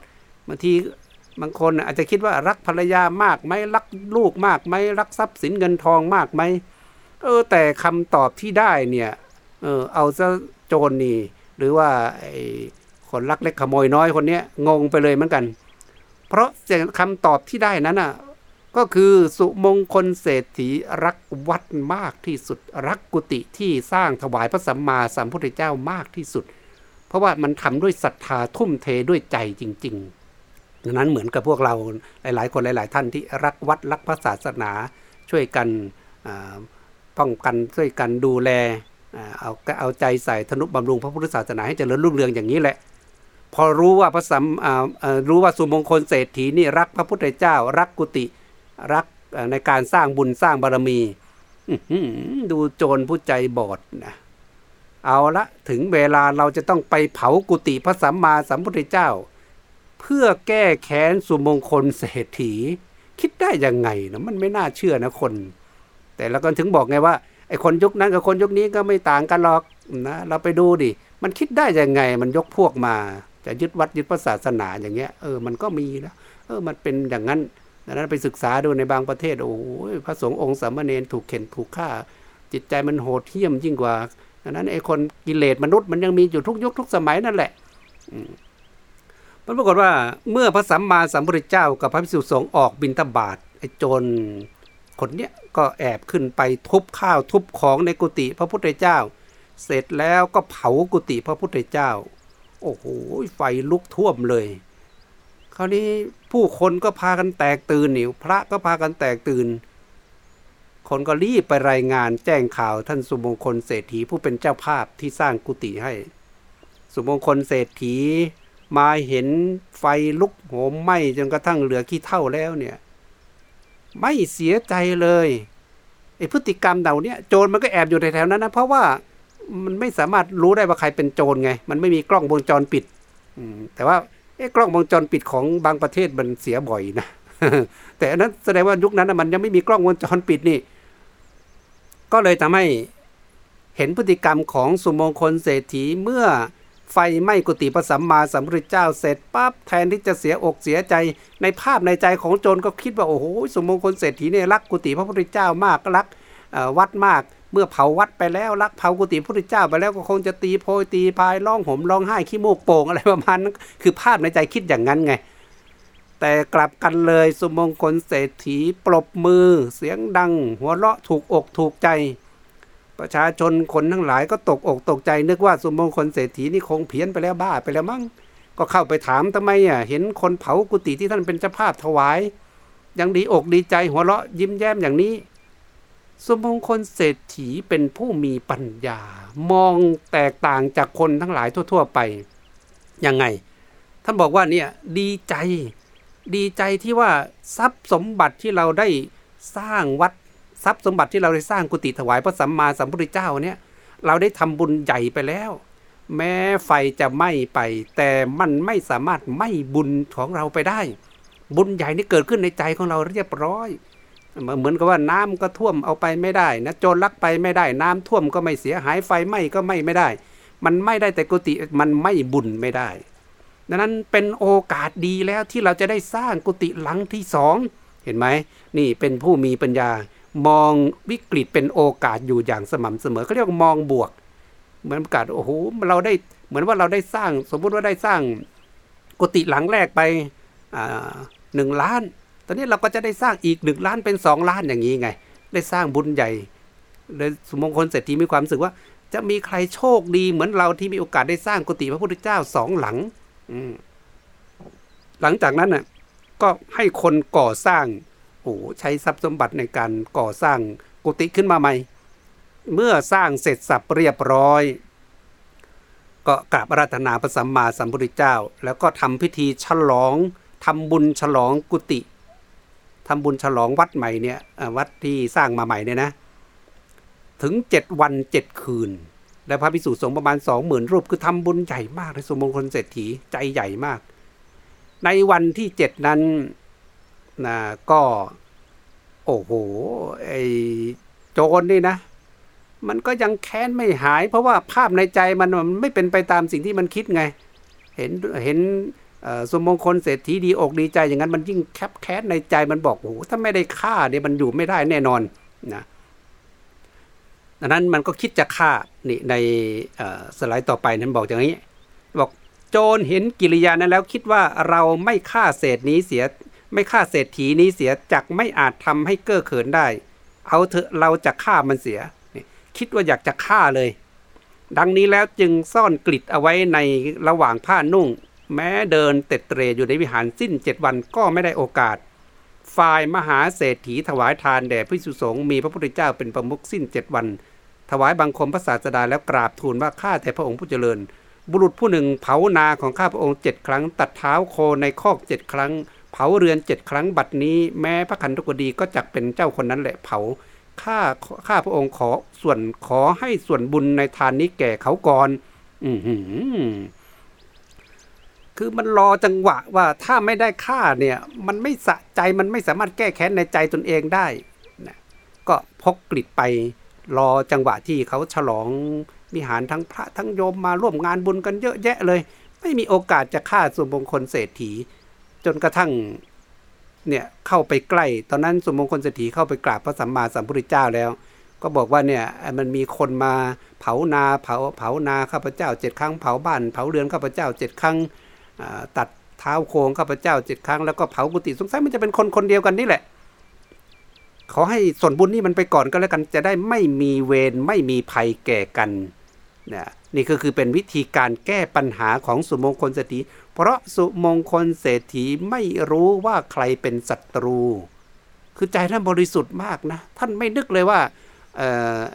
[0.48, 0.72] บางที
[1.40, 3.84] บางคนอาจจะคิดว่ารักภรรยามากไหมรัก
[4.16, 6.42] ลูกมากไหมรักทรัพย์สินเงินทองมากไหม
[7.22, 9.10] เออแต่คำตอบที่ได้เนี่ย
[9.62, 10.26] เออเอาซะ
[10.66, 11.18] โจรนี่
[11.56, 12.24] หรือว่าไอ
[13.16, 15.44] คนรักเล็กขโมยน้อยคนนี้งงไปเลยเหมือนกัน
[16.28, 16.48] เพราะ
[16.98, 18.12] คำตอบที่ได้นั้นอะ
[18.76, 20.68] ก็คือสุมงคลเศรษฐี
[21.04, 21.16] รัก
[21.48, 21.62] วัด
[21.94, 26.44] มากที่สุด รักกุฏิที่สร้างถวายพระสัมมาสัมพุทธเจ้ามากที่สุด
[27.08, 31.74] เพราะว่ามันทำด้วยศรัทธาทุ่มเทด้วยใจจริงๆดังนั้นเหมือนกับพวกเรา
[32.22, 34.70] หลาย ๆ คนหลาย ๆ ท่านที่รักวัดรักพระศาสนา
[35.30, 35.68] ช่วยกัน
[37.18, 38.50] ป้องกันช่วยกันดูแล
[39.40, 42.76] เอาเอาใจใส่ธนุบำรุงพระพุทธศาสนาให้เจริญรุ่งเรืองอย่างนี้แหละ
[43.58, 44.44] พอรู้ว่าพระสัม
[45.28, 48.24] รู้ว่าสุมงคลเศรษฐีนี่รักพระพุทธเจ้า รักกุฏิ
[48.92, 49.06] รัก
[49.50, 51.00] ในการสร้างบุญสร้างบารมี
[52.50, 54.14] ดูโจรผู้ใจบอดนะ
[55.06, 59.08] เอาละถึงเวลาเราจะต้องไปเผากุฏิพระสัมมาสัมพุทธเจ้า
[60.00, 62.52] เพื่อแก้แค้นสุมงคลเศรษฐี
[63.20, 65.32] คิดได้ยังไงนะมันไม่น่าเชื่อนะคน
[66.16, 67.14] แต่เราก็ถึงบอกไงว่า
[67.48, 69.62] ไอ้คนยุคนั้นกับคนยุคนี้ก็ไม่ต่างกันหรอก
[70.06, 70.90] นะเราไปดูดิ
[71.22, 72.96] มันคิดได้ยังไงมันยกพวกมา
[73.46, 76.14] จะยึดวัดยึดพระศาสนาอย่างเงี้ยเออมันก็มีแล้ว
[76.46, 77.40] เออมันเป็นอย่างนั้น
[77.86, 79.56] ดังนั้นไปศึกษาดูในบางประเทศโอ้
[79.92, 81.88] ยพระสงฆ์องค์สามเณรถูกเข็นถูกฆ่า
[82.52, 83.94] จิตใจมันโหดเหี้ยมยิ่งกว่า
[84.42, 87.50] ดังนั้นไอ้คนกิเลสมนุษย์มันยังมีอยู่ทุกยุคทุกสมัยนั่นแหละ
[89.44, 89.90] มันปรากฏว่า
[90.32, 94.02] เมื่อพระสัมมาสัมพุทธเจ้ากับพระภิกษุสงฆ์ออกบินทบาทไอ้โจร
[95.00, 98.98] คนเนี้ยก็แอบขึ้นไปทุบข้าวทุบของในกุฏิพระพุทธเจ้า
[99.64, 101.90] เสร็จแล้วก็เผากุฏิพระพุทธเจ้า
[102.66, 102.86] อ้โห
[103.36, 104.46] ไฟลุกท่วมเลย
[105.56, 105.88] คราวนี้
[106.32, 109.46] ผู้คนก็พากันแตกตื่นหนิวพระก็พากันแตกตื่น
[110.88, 115.92] คนก็รีบไปรายงานแจ้งข่าวท่านสุมงคลเศรษฐีผู้เป็นเจ้าภาพที่สร้างกุฏิให้
[116.92, 117.96] สุมงคลเศรษฐี
[118.76, 119.26] มาเห็น
[119.78, 119.84] ไฟ
[120.20, 122.76] ลุกโหมไหม้จนกระทั่งเหลือขี้เท่าแล้วเนี่ย
[124.00, 125.28] ไม่เสียใจเลย
[126.16, 128.82] ไอ้พฤติกรรมเหล่านี้โจรมันก็แอบอยู่แถวนั้นนะเพราะว่า
[129.64, 132.84] มันไม่สามารถรู้ได้ว่าใครเป็นโจรไง มันไม่มีกล้องวงจรปิด
[133.74, 133.96] แต่ว่า
[134.36, 137.06] เอ๊กล้องวงจรปิดของบางประเทศมันเสียบ่อยนะ
[137.98, 140.58] แต่อันนั้นแสดงว่ายุคนั้นมันยังไม่มีกล้องวงจรปิดนี่
[142.12, 142.64] ก็เลยทำให้
[143.76, 146.24] เห็นพฤติกรรมของสุมงคลเศรษฐีเมื่อ
[146.92, 150.94] ไฟไหม้กุฏิพระสัมมาสัมพุทธเจ้าเสร็จปั๊บแทนที่จะเสียอกเสียใจ
[151.42, 156.06] ในภาพในใจของโจรก็คิดว่าโอ้โหสุมงคลเศรษฐีเนี่ยรักกุฏิพระพุทธเจ้ามากรัก
[156.78, 165.12] วัดมาก เมื่อเผาวัดไปแล้วรักเผากุฏิพระพุทธเจ้าไปแล้วก็คงจะตีโพยตีพายร้องห่มร้องไห้ขี้มูกโป่งอะไรประมาณนั้นคือภาพในใจคิดอย่างนั้นไง
[166.20, 171.88] แต่กลับกันเลยสุมงคลเศรษฐีปรบมือ เสียงดัง หัวเราะถูกอกถูกใจ
[172.98, 178.02] ประชาชนคนทั้งหลายก็ตกอกตกใจนึกว่าสุมงคลเศรษฐีนี่คงเพี้ยนไปแล้วบ้าไปแล้วมั้ง
[178.58, 182.18] ก็เข้าไปถามทำไมอะเห็นคนเผากุฏิที่ท่านเป็นเจ้าภาพถวาย
[183.00, 185.12] ยังดีอกดีใจหัวเราะยิ้มแย้มอย่างนี้
[186.24, 189.00] สมงคลเศรษฐีเป็นผู้มีปัญญา
[189.50, 189.74] มอง
[190.12, 191.98] แตกต่างจากคนทั้งหลายทั่ว ๆ ไป
[193.06, 193.24] ยังไง
[194.04, 195.34] ท่านบอกว่าเนี่ยดีใจ
[196.34, 197.10] ดีใจที่ว่า
[197.56, 198.88] ทรัพย์สมบัติที่เราได้
[199.56, 200.12] สร้างวัด
[200.64, 203.56] ทรัพย์สมบัติที่เราได้สร้างกุฏิถวายพระสัมมาสัมพุทธเจ้าเนี่ย
[204.06, 205.50] เราได้ทำบุญใหญ่ไปแล้ว
[206.16, 206.34] แม้
[206.66, 207.60] ไฟจะไหม้ไป
[207.96, 210.80] แต่มันไม่สามารถไหม้บุญของเราไปได้
[211.56, 213.68] บุญใหญ่นี่เกิดขึ้นในใจของเราเรียบร้อย
[214.58, 220.08] เหมือนกับว่าน้ำก็ท่วมเอาไปไม่ได้นะโจรลักไปไม่ได้ น้ำท่วมก็ไม่เสียหายไฟไหม้ก็ไหม่ไม่ได้
[220.64, 222.90] มันไม่ได้แต่กุฏิมันไม่บุญไม่ได้
[223.68, 227.56] ดังนั้นเป็นโอกาสดีแล้วที่เราจะได้สร้างกุฏิหลังที่สอง
[228.04, 228.26] เห็นไหม
[228.78, 229.90] นี่เป็นผู้มีปัญญา
[230.46, 230.72] มอง
[231.10, 234.10] วิกฤตเป็นโอกาสอยู่อย่างสม่ำเสมอเขาเรียกมองบวก
[234.82, 235.50] เหมือนประกาศโอ้โห
[235.88, 236.12] เราได้
[236.48, 238.20] เหมือนว่าเราได้สร้างสมมุติว่าได้สร้าง
[239.20, 240.00] กุฏิหลังแรกไป
[241.54, 242.02] หนึ่งล้าน
[242.46, 245.08] ตอนนี้เราก็จะได้สร้างอีกหนึ่งล้านเป็นสองล้านอย่างนี้ไง
[245.52, 246.30] ได้สร้างบุญใหญ่
[247.16, 248.72] เลยสมงคลเศรษฐีมีความรู้สึกว่า
[249.14, 252.96] จะมีใครโชคดีเหมือนเราที่มีโอกาสได้สร้างกุฏิพระพุทธเจ้าสองหลัง
[253.50, 253.58] อื
[255.22, 255.84] หลังจากนั้นน่ะ
[256.42, 257.84] ก็ให้คนก่อสร้าง
[258.42, 260.58] โอ้ใช้ทรัพย์สมบัติในการก่อสร้าง
[261.04, 261.74] กุฏิขึ้นมาใหม่
[262.74, 264.62] เมื่อสร้างเสร็จสับเรียบร้อย
[266.26, 270.14] ก็กราบอาราธนาพระสัมมาสัมพุทธเจ้า แล้วก็ทำพิธีฉลอง
[270.64, 272.00] ทำบุญฉลองกุฏิ
[273.08, 274.38] ทำบุญฉลองวัดใหม่เนี่ย
[274.76, 276.10] วัดที่สร้างมาใหม่เนี่ยนะ
[277.42, 278.90] ถึงเจ็ดวันเจ็ดคืน
[279.46, 283.98] และพระภิกษุสงฆ์ประมาณสองหมื่นรูปคือทำบุญใหญ่มากในสมมงคลเศรษฐีใจใหญ่มาก
[285.04, 286.20] ในวันที่เจ็ดนั้น
[287.46, 287.56] นะ
[287.90, 288.00] ก็
[289.26, 289.52] โอ้โห
[290.26, 290.32] ไอ
[291.32, 291.96] โจรนี่นะ
[292.88, 297.22] มันก็ยังแค้นไม่หาย เพราะว่าภาพในใจมันมันไม่เป็นไปตามสิ่งที่มันคิดไง
[297.96, 298.10] เห็น
[298.44, 298.58] เห็น
[299.50, 305.20] สมมงคลเศรษฐีดีอกดีใจอย่างนั้นมันยิ่งแคบแค้นในใจมันบอกโอ้โหถ้าไม่ได้ฆ่าเนี่ยมันอยู่ไม่ได้แน่นอน
[305.74, 305.82] นะ
[307.60, 308.72] ดังนั้นมันก็คิดจะฆ่า
[309.08, 309.34] นี่ใน
[310.38, 311.54] สไลด์ต่อไปนั้นบอกอย่างนี้
[312.20, 312.30] บอก
[312.70, 316.22] โจรเห็นกิริยานั้นแล้วคิดว่าเราไม่ฆ่าเศษนี้เสีย
[316.74, 319.86] ไม่ฆ่าเศรษฐีนี้เสียจักไม่อาจทำให้เก้อเขินได้
[320.48, 322.00] เอาเถอะเราจะฆ่ามันเสีย
[322.78, 323.88] คิดว่าอยากจะฆ่าเลย
[324.78, 326.78] ดังนี้แล้วจึงซ่อนกลิดเอาไว้ใน
[327.28, 328.08] ระหว่างผ้านุ่ง
[328.54, 331.96] แม้เดินเต็ดเตรอยู่ในวิหารสิ้นเจ็ดวันก็ไม่ได้โอกาส
[332.76, 337.26] ฝ่ายมหาเศรษฐีถวายทานแด่พระสุสงฆ์มีพระพุทธเจ้าเป็นประมุขสิ้นเจ็ดวัน
[337.90, 340.98] ถวายบังคมพระศาสดาแล้วกราบทูลว่าข้าแต่พระองค์ผู้เจริญ
[341.50, 345.72] บุรุษผู้หนึ่งเผานาของข้าพระองค์เจ็ดครั้ง ตัดเท้าโคในคอกเจ็ดครั้ง
[346.12, 350.18] เผาเรือนเจ็ดครั้งบัดนี้ แม้พระคันธุกดีก็จักเป็นเจ้าคนนั้นแหละเผา
[350.82, 350.98] ข้า
[351.48, 352.10] ข้าพระองค์ขอ
[352.42, 355.28] ส่วนขอให้ส่วนบุญในทานนี้แก่เขาก่อน
[355.84, 355.92] อื
[358.58, 364.26] คือมันรอจังหวะว่าถ้าไม่ได้ฆ่าเนี่ยมันไม่สะใจมันไม่สามารถแก้แค้นในใจตนเองได้
[364.86, 364.96] นะ
[365.48, 366.42] ก็พกกลิดไป
[367.18, 368.68] รอจังหวะที่เขาฉลอง
[369.34, 372.20] มิหารทั้งพระทั้งโยมมาร่วมงานบุญกันเยอะแยะเลย
[372.60, 374.72] ไม่มีโอกาสจะฆ่าส่วนมงคลเศรษฐี
[375.44, 375.90] จนกระทั่ง
[377.08, 381.10] เนี่ยเข้าไปใกล้ ตอนนั้นสมมงคลเศรษฐีเข้าไปกราบพระสัมมาสัมพุทธเจ้าแล้ว
[381.62, 382.24] ก็บอกว่าเนี่ย
[382.58, 383.34] มันมีคนมา
[383.80, 387.96] เผานาเผาเผานาข้าพเจ้าเจ็ดครั้งเผาบ้านเผาเรือนข้าพเจ้าเจ็ดครั้ง
[388.96, 393.02] ตัดเท้าโคงข้าพเจ้าเจ็ดครั้งแล้วก็เผากุฏิสงสัยมันจะเป็นคนคนเดียวกันนี่แหละ
[394.52, 398.90] ขอให้ส่วนบุญนี่มันไปก่อนก็แล้วกันจะได้ไม่มีเวรไม่มีภัยแก่กัน
[399.74, 403.20] นะนี่ก็คือเป็นวิธีการแก้ปัญหาของสุมงคลเศรษฐี
[403.52, 407.60] เพราะสุมงคลเศรษฐีไม่รู้ว่าใครเป็นศัตรู
[408.56, 411.00] คือใจท่านบริสุทธิ์มากนะ ท่านไม่นึกเลยว่า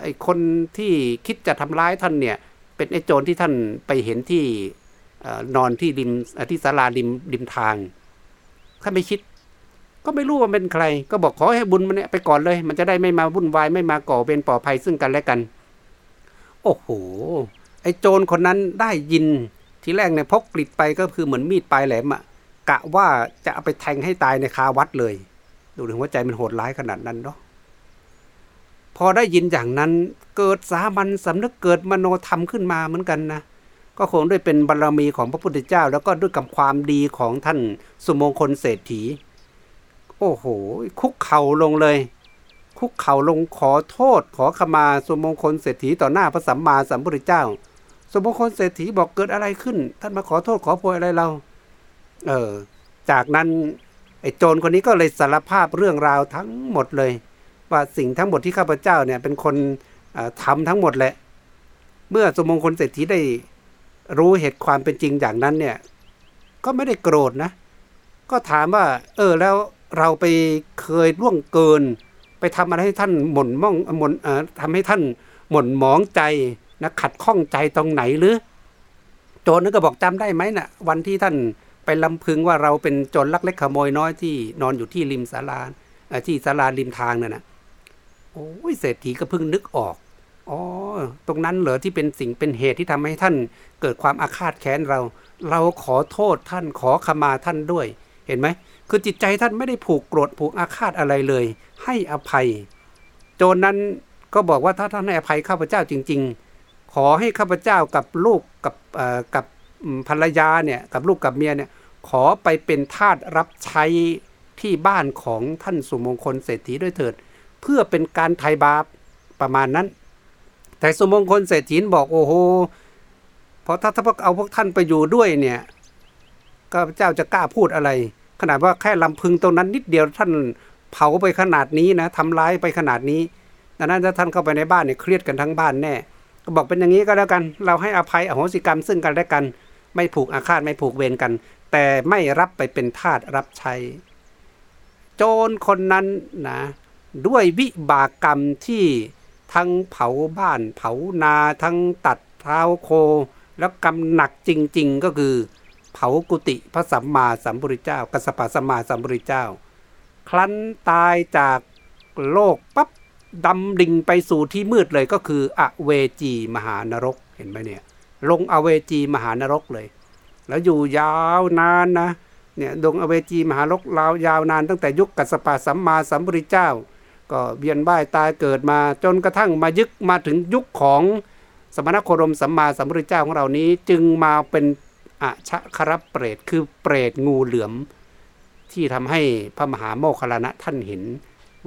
[0.01, 0.37] ไอ้คน
[0.77, 0.93] ที่
[1.25, 2.37] คิดจะทำร้ายท่านเนี่ย
[2.75, 3.53] เป็นไอ้โจรที่ท่าน
[3.87, 4.43] ไปเห็นที่
[5.55, 6.11] นอนที่ริม
[6.49, 7.75] ที่ศาลาริมริมทาง
[8.83, 9.19] ท่าไม่คิด
[10.05, 15.39] ก็ไม่รู้ว่าเป็นใคร ก็บอกขอให้บุญมันเนี่ยไปก่อนเลย มันจะได้ไม่มาวุ่นวายไม่มาก่อเป็นปลอภัยซึ่งกันและกัน
[16.63, 16.87] โอ้โห
[17.83, 19.25] ไอ้โจรคนนั้นได้ยิน
[19.83, 22.21] ทีแรกเนี่ยพกกริดไปก็คือเหมือนมีดปลายแหลมอะ
[22.69, 23.07] กะว่า
[23.45, 25.13] จะเอาไปแทงให้ตายในคาวัดเลย
[25.75, 27.37] ดูถึงว่าใจมันโหดร้ายขนาดนั้นเนาะ
[28.97, 29.91] พอได้ยินอย่างนั้น
[30.37, 33.41] เกิดสามัญสำนึกเกิดมโนธรรมขึ้นมาเหมือนกันนะ
[33.97, 37.59] ก็คงด้วยเป็นบารรมีของพระพุทธเจ้า แล้วก็ด้วยกับความดีของท่าน
[38.05, 39.01] สุมงคลเศรษฐี
[40.17, 40.45] โอ้โห
[40.99, 41.97] คุกเข่าลงเลย
[42.79, 47.43] คุกเข่าลงขอโทษขอขมาสุมงคลเศรษฐีต่อหน้าพระสัมมาสัมพุทธเจ้า
[48.13, 51.27] สมมติคนเศรษฐีบอกเกิดอะไรขึ้น ท่านมาขอโทษขอโพยอะไรเรา
[52.27, 52.51] เออ
[53.11, 53.47] จากนั้น
[54.21, 57.11] ไอ้โจรคนนี้ก็เลยสารภาพเรื่องราวทั้งหมดเลย
[57.71, 59.55] ว่าสิ่งทั้งหมดที่ข้าพเจ้าเนี่ยเป็นคน
[60.43, 61.13] ทำทั้งหมดแหละ
[62.11, 63.19] เมื่อสมมงคลเศรษฐีได้
[64.17, 65.77] รู้เหตุความเป็นจริงอย่างนั้นเนี่ย
[66.65, 67.51] ก็ไม่ได้โกรธนะ
[68.31, 68.85] ก็ถามว่า
[69.17, 69.55] เออแล้ว
[69.97, 70.25] เราไป
[70.81, 71.81] เคยล่วงเกิน
[72.39, 75.01] ไปทำอะไรให้ท่านหม่นมองหม่นเออทำให้ท่าน
[75.51, 76.21] หม่นหมองใจ
[76.83, 78.35] นะขัดข้องใจตรงไหนหรือ
[79.43, 81.35] โจรนั่นก็บอกจำได้ไหมนะ่ะ วันที่ท่าน
[81.85, 85.59] ไปลำพึงว่าเราเป็นโจรลักเล็กขโมยน้อยที่นอนอยู่ที่ริมศาลา
[86.27, 87.43] ที่ศาลาริมทางนั่นนะ
[88.31, 89.95] โอ้ยเศรษฐีก็เพิ่งนึกออก
[90.51, 90.61] อ๋อ
[91.27, 93.35] ตรงนั้นเหรอที่เป็นสิ่งเป็นเหตุที่ทำให้ท่าน
[93.81, 94.99] เกิดความอาฆาตแค้นเรา
[95.49, 97.85] เราขอโทษท่านขอขมาท่านด้วย
[98.27, 98.47] เห็นไหม
[98.89, 101.45] คือจิตใจท่านไม่ได้ผูกโกรธผูกอาฆาตอะไรเลย
[101.83, 102.47] ให้อภัย
[103.35, 103.77] โจรนั้น
[104.33, 106.21] ก็บอกว่าถ้าท่านให้อภัยข้าพเจ้าจริง
[106.57, 108.75] ๆ ขอให้ข้าพเจ้ากับลูกกับ
[109.35, 109.45] กับ
[110.07, 111.69] ภรรยาเนี่ยกับลูกกับเมียเนี่ย
[112.09, 113.85] ขอไปเป็นทาสรับใช้
[114.61, 117.13] ที่บ้านของท่านสุมงคลเศรษฐีด้วยเถิด
[117.61, 118.83] เพื่อเป็นการไถ่บาป
[119.41, 119.87] ประมาณนั้น
[120.81, 122.33] แต่สุมงคลเศรษฐีนบอกโอ้โห
[123.63, 125.59] เพราะถ้าถ้าพวกเอาพวกท่านไปอยู่ด้วยเนี่ย
[126.71, 127.89] ข้าพเจ้าจะกล้าพูดอะไร
[128.41, 130.31] ขนาดว่าแค่ลำพึงตรงนั้นนิดเดียวท่าน
[130.91, 133.21] เผาไปขนาดนี้นะทำร้ายไปขนาดนี้
[133.77, 135.95] ดังนั้นถ้าท่านเข้าไปในบ้านเนี่ยเครียดกันทั้งบ้านแน่
[136.43, 139.43] ก็บอกเป็นอย่างนี้ก็แล้วกัน เราให้อภัยอโหสิกรรมซึ่งกันและกัน
[139.95, 141.31] ไม่ผูกอาฆาตไม่ผูกเวรกัน
[141.71, 143.73] แต่ไม่รับไปเป็นทาสรับใช้
[145.15, 146.05] โจรคนนั้น
[146.47, 146.59] นะ
[147.27, 148.85] ด้วยวิบากกรรมที่
[149.53, 150.91] ทั้งเผาบ้านเผา
[151.23, 152.89] นาทั้งตัดเท้าโค
[153.59, 155.35] แล้วกรรมหนักจริง ๆ ก็คือ
[155.93, 159.45] เผากุฏิพระสัมมาสัมพุทธเจ้ากัสปะสัมมาสัมพุทธเจ้า
[160.29, 160.53] ครั้น
[160.89, 161.59] ตายจาก
[162.31, 162.89] โลกปั๊บ
[163.45, 165.89] ดำดิ่งไปสู่ที่มืดเลยก็คืออเว
[166.21, 167.81] จีมหานรกเห็นไหมเนี่ย
[168.29, 169.87] ลงอเวจีมหานรกเลย
[170.47, 172.09] แล้วอยู่ยาวนานนะ
[172.57, 176.69] เนี่ยดงอเวจีมหานรกลาวยาวนานตั้งแต่ยุคกัสสปะสัมมาสัมพุทธเจ้า
[177.31, 181.01] ก็เวียนว่ายตายเกิดมาจนกระทั่งมายึกมาถึงยุคของ
[181.75, 184.65] สมณโคดมสัมมาสัมพุทธเจ้าของเรานี้ จึงมาเป็น
[185.21, 187.73] อาชะครเปรตคือเปรตงูเหลือม
[188.71, 189.21] ที่ทำให้
[189.57, 191.01] พระมหาโมคคลลานะท่านเห็น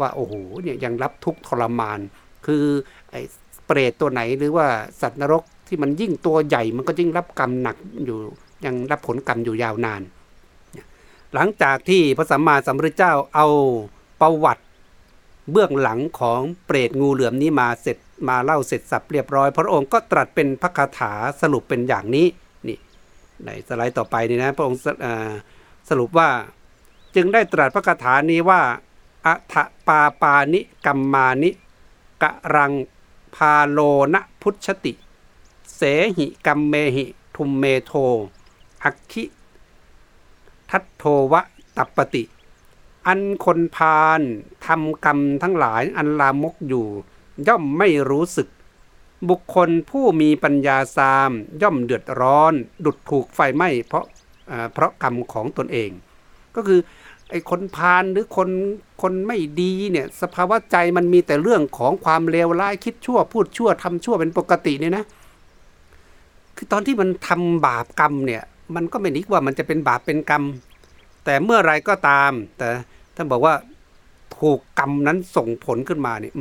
[0.00, 1.98] ว่าโอ้โหเนี่ยยังรับทุกข์ทรมาน
[2.46, 2.64] คือ
[3.10, 3.20] ไอ้
[3.66, 4.66] เปรตตัวไหนหรือว่า
[5.00, 8.18] สัตว์นรกที่มันยิ่งตัวใหญ่มันก็ยิ่งรับกรรมหนักอยู่
[8.64, 10.02] ยังรับผลกรรมอยู่ยาวนาน
[11.34, 13.46] หลังจากที่พระสัมมาสัมพุทธเจ้าเอา
[14.20, 14.53] ประวัติ
[15.50, 22.26] เบื้องหลังของเปรตงูเหลือมนี้มาเสร็จมาเล่าเสร็จสับเรียบร้อย พระองค์ก็ตรัสเป็นพระคาถาสรุปเป็นอย่างนี้
[22.68, 22.78] นี่
[23.44, 24.80] ในสไลด์ต่อไปนี่นะพระองค์
[25.88, 26.28] สรุปว่า
[27.14, 28.60] จึงได้ตรัสพระคาถานี้ว่า
[29.26, 29.54] อะถะ
[29.86, 31.50] ปาปานิกัมมานิ
[32.22, 32.72] กะรัง
[33.36, 33.78] พาโล
[34.14, 34.92] นะพุชฌะติ
[35.76, 35.82] เส
[36.16, 37.04] หิกัมเมหิ
[37.36, 37.92] ทุมเมโธ
[38.84, 39.24] อัคคิ
[40.70, 41.42] ทัฑโฒวะ
[41.76, 42.22] ตัปปะติ
[43.06, 44.20] อันคนพาล
[44.66, 46.86] ทำกรรมทั้งหลายอันลามกอยู่
[47.48, 48.48] ย่อมไม่รู้สึก
[49.30, 51.30] บุคคลผู้มีปัญญาสาม
[51.62, 52.52] ย่อมเดือดร้อน
[52.84, 54.04] ดุดถูกไฟไหม้เพราะ
[54.72, 55.90] เพราะกรรมของตนเอง
[56.54, 56.80] ก็คือ
[57.30, 58.50] ไอ้คนพาลหรือคน
[59.02, 65.04] คนไม่ดีเนี่ยสภาวะใจมันมีแต่เรื่องของความเลวร้ายคิดชั่ว พูดชั่วทำชั่วเป็นปกติเนี่ยนะ
[66.56, 68.42] คือตอนที่มันทำบาปกรรมเนี่ย
[68.74, 70.42] มันก็ไม่นึกว่ามันจะเป็นบาปเป็นกรรม
[71.24, 72.68] แต่เมื่อไรก็ตาม แต่
[73.16, 73.54] ท่านบอกว่า
[74.38, 76.34] ถูกกรรมนั้นส่งผลขึ้นมาเนี่ย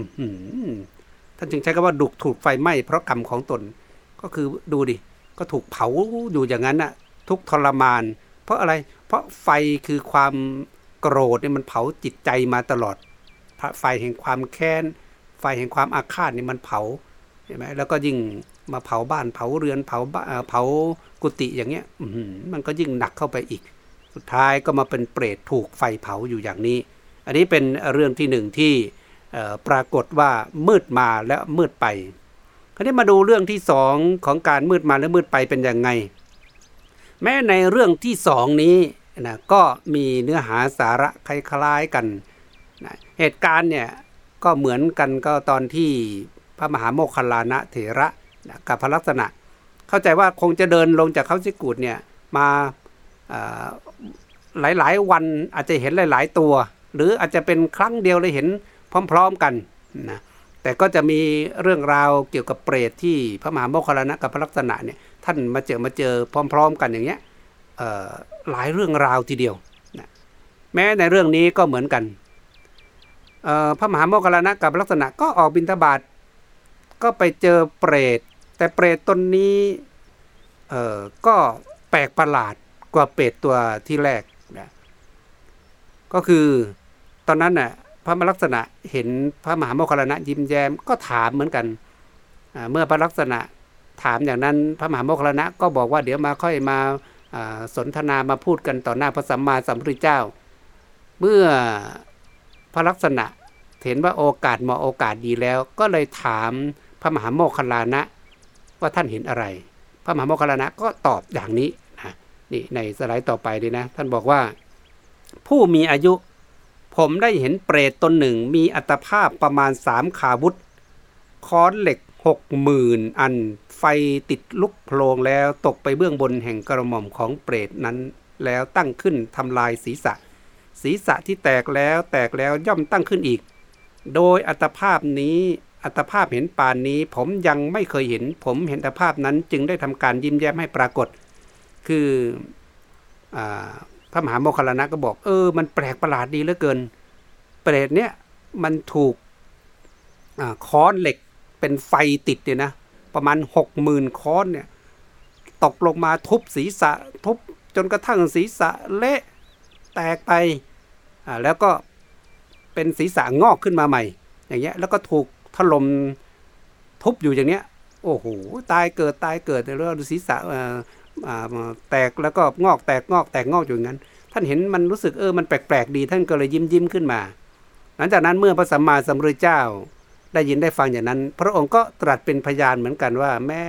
[1.38, 3.62] ท่านจึงใช้คำว่าดุกถูกไฟไหม้เพราะกรรมของตน
[4.22, 4.96] ก็คือดูดิ
[5.38, 5.88] ก็ถูกเผา
[6.32, 6.92] อยู่อย่างนั้นน่ะ
[7.30, 8.04] ทุกทรมาน
[8.44, 8.74] เพราะอะไร
[9.08, 9.50] เพราะไฟ
[9.88, 10.34] คือความ
[11.02, 12.96] โกรธเนี่ยมันเผาจิตใจมาตลอด
[13.80, 14.84] ไฟแห่งความแค้น
[15.40, 16.82] ไฟแห่งความอาฆาตนี่มันเผา
[17.46, 18.18] เห็นไหมแล้วก็ยิ่ง
[18.74, 20.00] มาเผาบ้านเผาเรือนเผา
[20.50, 20.62] เผา
[21.22, 21.86] กุฏิอย่างเงี้ย
[22.54, 23.62] มันก็ยิ่งหนักเข้าไปอีก
[24.16, 26.80] สุดท้ายก็มาเป็นเปรตถูกไฟเผาอยู่อย่างนี้
[27.26, 28.74] อันนี้เป็นเรื่องที่หนึ่งที่
[29.68, 30.32] ปรากฏว่า
[30.68, 31.86] มืดมาแล้วมืดไป
[32.76, 33.96] คราวนี้มาดูเรื่องที่สอง
[34.26, 35.90] ของการมืดมาและมืดไปเป็นยังไง
[37.22, 38.78] แม้ในเรื่องที่สองนี้
[39.22, 39.62] นะก็
[39.94, 42.06] มีเนื้อหาสาระคล้ายๆกัน
[42.86, 43.90] นะเหตุการณ์เนี่ย
[44.44, 45.92] ก็เหมือนกันก็ตอนที่
[46.58, 48.08] พระมหาโมคคลานะเถระ
[48.50, 49.26] นะกับพระลักษณะ
[49.90, 51.98] เข้าใจว่าคงจะเดินลงจากเขาสิกูดเนี่ย
[52.38, 52.48] มา
[54.60, 55.24] หลายๆ วัน
[55.56, 56.54] อาจจะเห็นหลาย ๆ ตัว
[56.96, 58.48] หรืออาจจะเป็นครั้งเดียวเลยเห็น
[59.12, 59.54] พร้อม ๆ กัน
[60.10, 60.20] นะ
[60.62, 61.20] แต่ก็จะมี
[61.62, 66.14] เรื่องราวเกี่ยวกับเปรตที่พระมหาโมคคลานะกับพระลักษณะเนี่ยท่านมาเจอมาเจอ
[66.54, 67.20] พร้อม ๆ กันอย่างเงี้ย
[68.52, 69.56] หลายเรื่องราวทีเดียว
[70.00, 70.08] นะ
[70.74, 72.04] แม้ในเรื่องนี้ก็เหมือนกัน
[73.80, 76.00] พระมหาโมคคลานะกับลักษณะก็ออกบินทบาท
[77.04, 78.20] ก็ไปเจอเปรต
[78.58, 79.58] แต่เปรตตนนี้
[81.28, 81.36] ก็
[81.92, 82.56] แปลกประหลาด
[82.96, 83.56] กว่าเปรตตัว
[83.88, 84.22] ที่แรก
[86.14, 86.46] ก็คือ
[87.28, 87.72] ตอนนั้นน่ะ
[88.06, 89.08] พระมลักษณะเห็น
[89.44, 91.66] พระมหาโมคคลานะยิ้มแย้มก็ถามเหมือนกัน
[92.72, 93.40] เมื่อพระลักษณะ
[94.04, 96.78] ถามอย่างนั้นพระมหาโมคคลานะก็บอกว่าเดี๋ยวมาค่อยมา
[97.76, 100.20] สนทนามาพูดกันต่อหน้าพระสัมมาสัมพุทธเจ้า
[101.20, 101.44] เมื่อ
[102.74, 103.26] พระลักษณะ
[103.84, 106.52] เห็นว่าโอกาสเหมาะโอกาสดีแล้ว ก็เลยถาม
[107.02, 108.02] พระมหาโมคคลานะ
[108.80, 109.46] ว่าท่านเห็นอะไร
[110.06, 111.70] พระมหาโมคคลานะก็ตอบอย่างนี้
[112.02, 112.14] นะ
[112.52, 114.40] นี่ในสไลด์ต่อไปดีนะ ท่านบอกว่า
[115.48, 116.14] ผู้มีอายุ
[116.96, 120.56] ผมได้เห็นเปรตตนหนึ่งมีอัตภาพประมาณสามขาวุธ
[121.48, 123.34] ค้อนเหล็กหกหมื่นอัน
[123.78, 123.84] ไฟ
[124.30, 127.98] ติดลุกโพลงแล้วตกไปเบื้องบนแห่งกระหม่อมของเปรตนั้น
[128.46, 130.14] แล้วตั้งขึ้นทำลายศีรษะ
[130.82, 133.40] ศีรษะที่แตกแล้วแตกแล้วย่อมตั้งขึ้นอีก
[134.16, 135.38] โดยอัตภาพนี้
[135.84, 141.08] อัตภาพเห็นป่านนี้ผมยังไม่เคยเห็น ผมเห็นอัตภาพนั้นจึงได้ทำการยิ้มแย้มให้ปรากฏ
[141.88, 142.08] คือ
[143.38, 143.40] อ
[144.14, 146.80] พระมหาโมคคลานะก็บอก เออ มันแปลกประหลาดดีเหลือเกิน
[147.64, 148.12] เปรตเนี่ย
[148.64, 149.14] มันถูก
[150.68, 151.18] ค้อนเหล็ก
[151.60, 151.94] เป็นไฟ
[152.28, 152.72] ติดเนี่ยนะ
[153.16, 154.68] ประมาณหกหมื่นค้อนเนี่ย
[155.64, 156.92] ตกลงมาทุบศีรษะ
[157.26, 157.38] ทุบ
[157.76, 159.20] จนกระทั่งศีรษะเละ
[159.96, 160.32] แตกไป
[161.28, 161.72] อ่าแล้วก็
[162.74, 164.04] เป็นศีรษะงอกขึ้นมาใหม่
[164.48, 165.86] อย่างเงี้ยแล้วก็ถูกถล่ม
[167.04, 167.64] ทุบอยู่อย่างเนี้ย
[168.04, 168.26] โอ้โห
[168.72, 170.38] ตายเกิดตายเกิดแล้วศีรษะ
[171.90, 174.00] แตกแล้วก็งอกแตกงอกแตกงอกอยู่งั้น
[174.34, 177.20] ท่านเห็นมันรู้สึกเออมันแปลกๆดี ท่านก็เลยยิ้มยิ้มขึ้นมา
[177.98, 179.62] หลังจากนั้นเมื่อพระสัมมาสัมพุทธเจ้า
[180.34, 183.62] ได้ยินได้ฟังอย่างนั้น พระองค์ก็ตรัสเป็นพยานเหมือนกันว่า แม้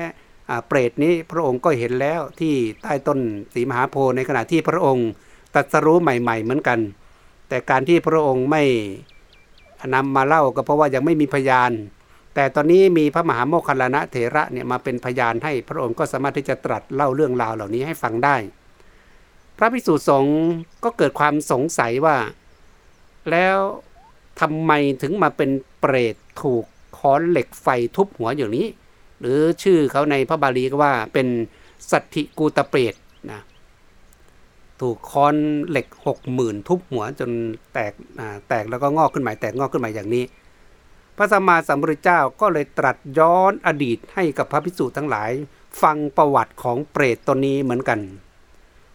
[0.69, 3.19] เปรตนี้พระองค์ก็เห็นแล้วที่ใต้ต้น
[3.55, 5.09] สีมหาโพธิ์ในขณะที่พระองค์
[5.55, 6.79] ตรัสรู้ใหม่ ๆ เหมือนกัน
[7.49, 8.63] แต่การที่พระองค์ไม่
[9.95, 11.71] นำมาเล่าก็เพราะว่ายังไม่มีพยาน
[12.35, 18.37] แต่ตอนนี้มีพระมหาโมคคัลลานะเถระเนี่ยมาเป็นพยานให้พระองค์ก็สามารถที่จะตรัสเล่าเรื่องราวเหล่านี้ให้ฟังได้
[19.59, 20.39] พระภิกษุสงฆ์
[20.85, 22.17] ก็เกิดความสงสัยว่า
[23.31, 23.59] แล้ว
[24.41, 24.73] ทำไม
[25.03, 26.65] ถึงมาเป็นเปรตถูก
[26.99, 28.67] ค้อนเหล็กไฟทุบหัวอย่างนี้
[29.21, 31.29] หรือชื่อเขาในพระบาลีก็ว่าเป็น
[31.91, 32.95] สัตถิกูตเปรต
[33.31, 33.41] นะ
[34.81, 35.35] ถูกค้อน
[35.71, 37.31] เหล็กหกหมื่นทุบหัวจน
[37.73, 37.93] แตก
[38.49, 40.25] แตกแล้วก็งอกขึ้นใหม่แตกงอกขึ้นใหม่อย่างนี้
[41.17, 45.31] พระสัมมาสัมพุทธเจ้าก็เลยตรัสย้อนอดีตให้กับพระภิกษุทั้งหลาย
[45.83, 47.99] ฟังประวัติของเปรตตนนี้เหมือนกัน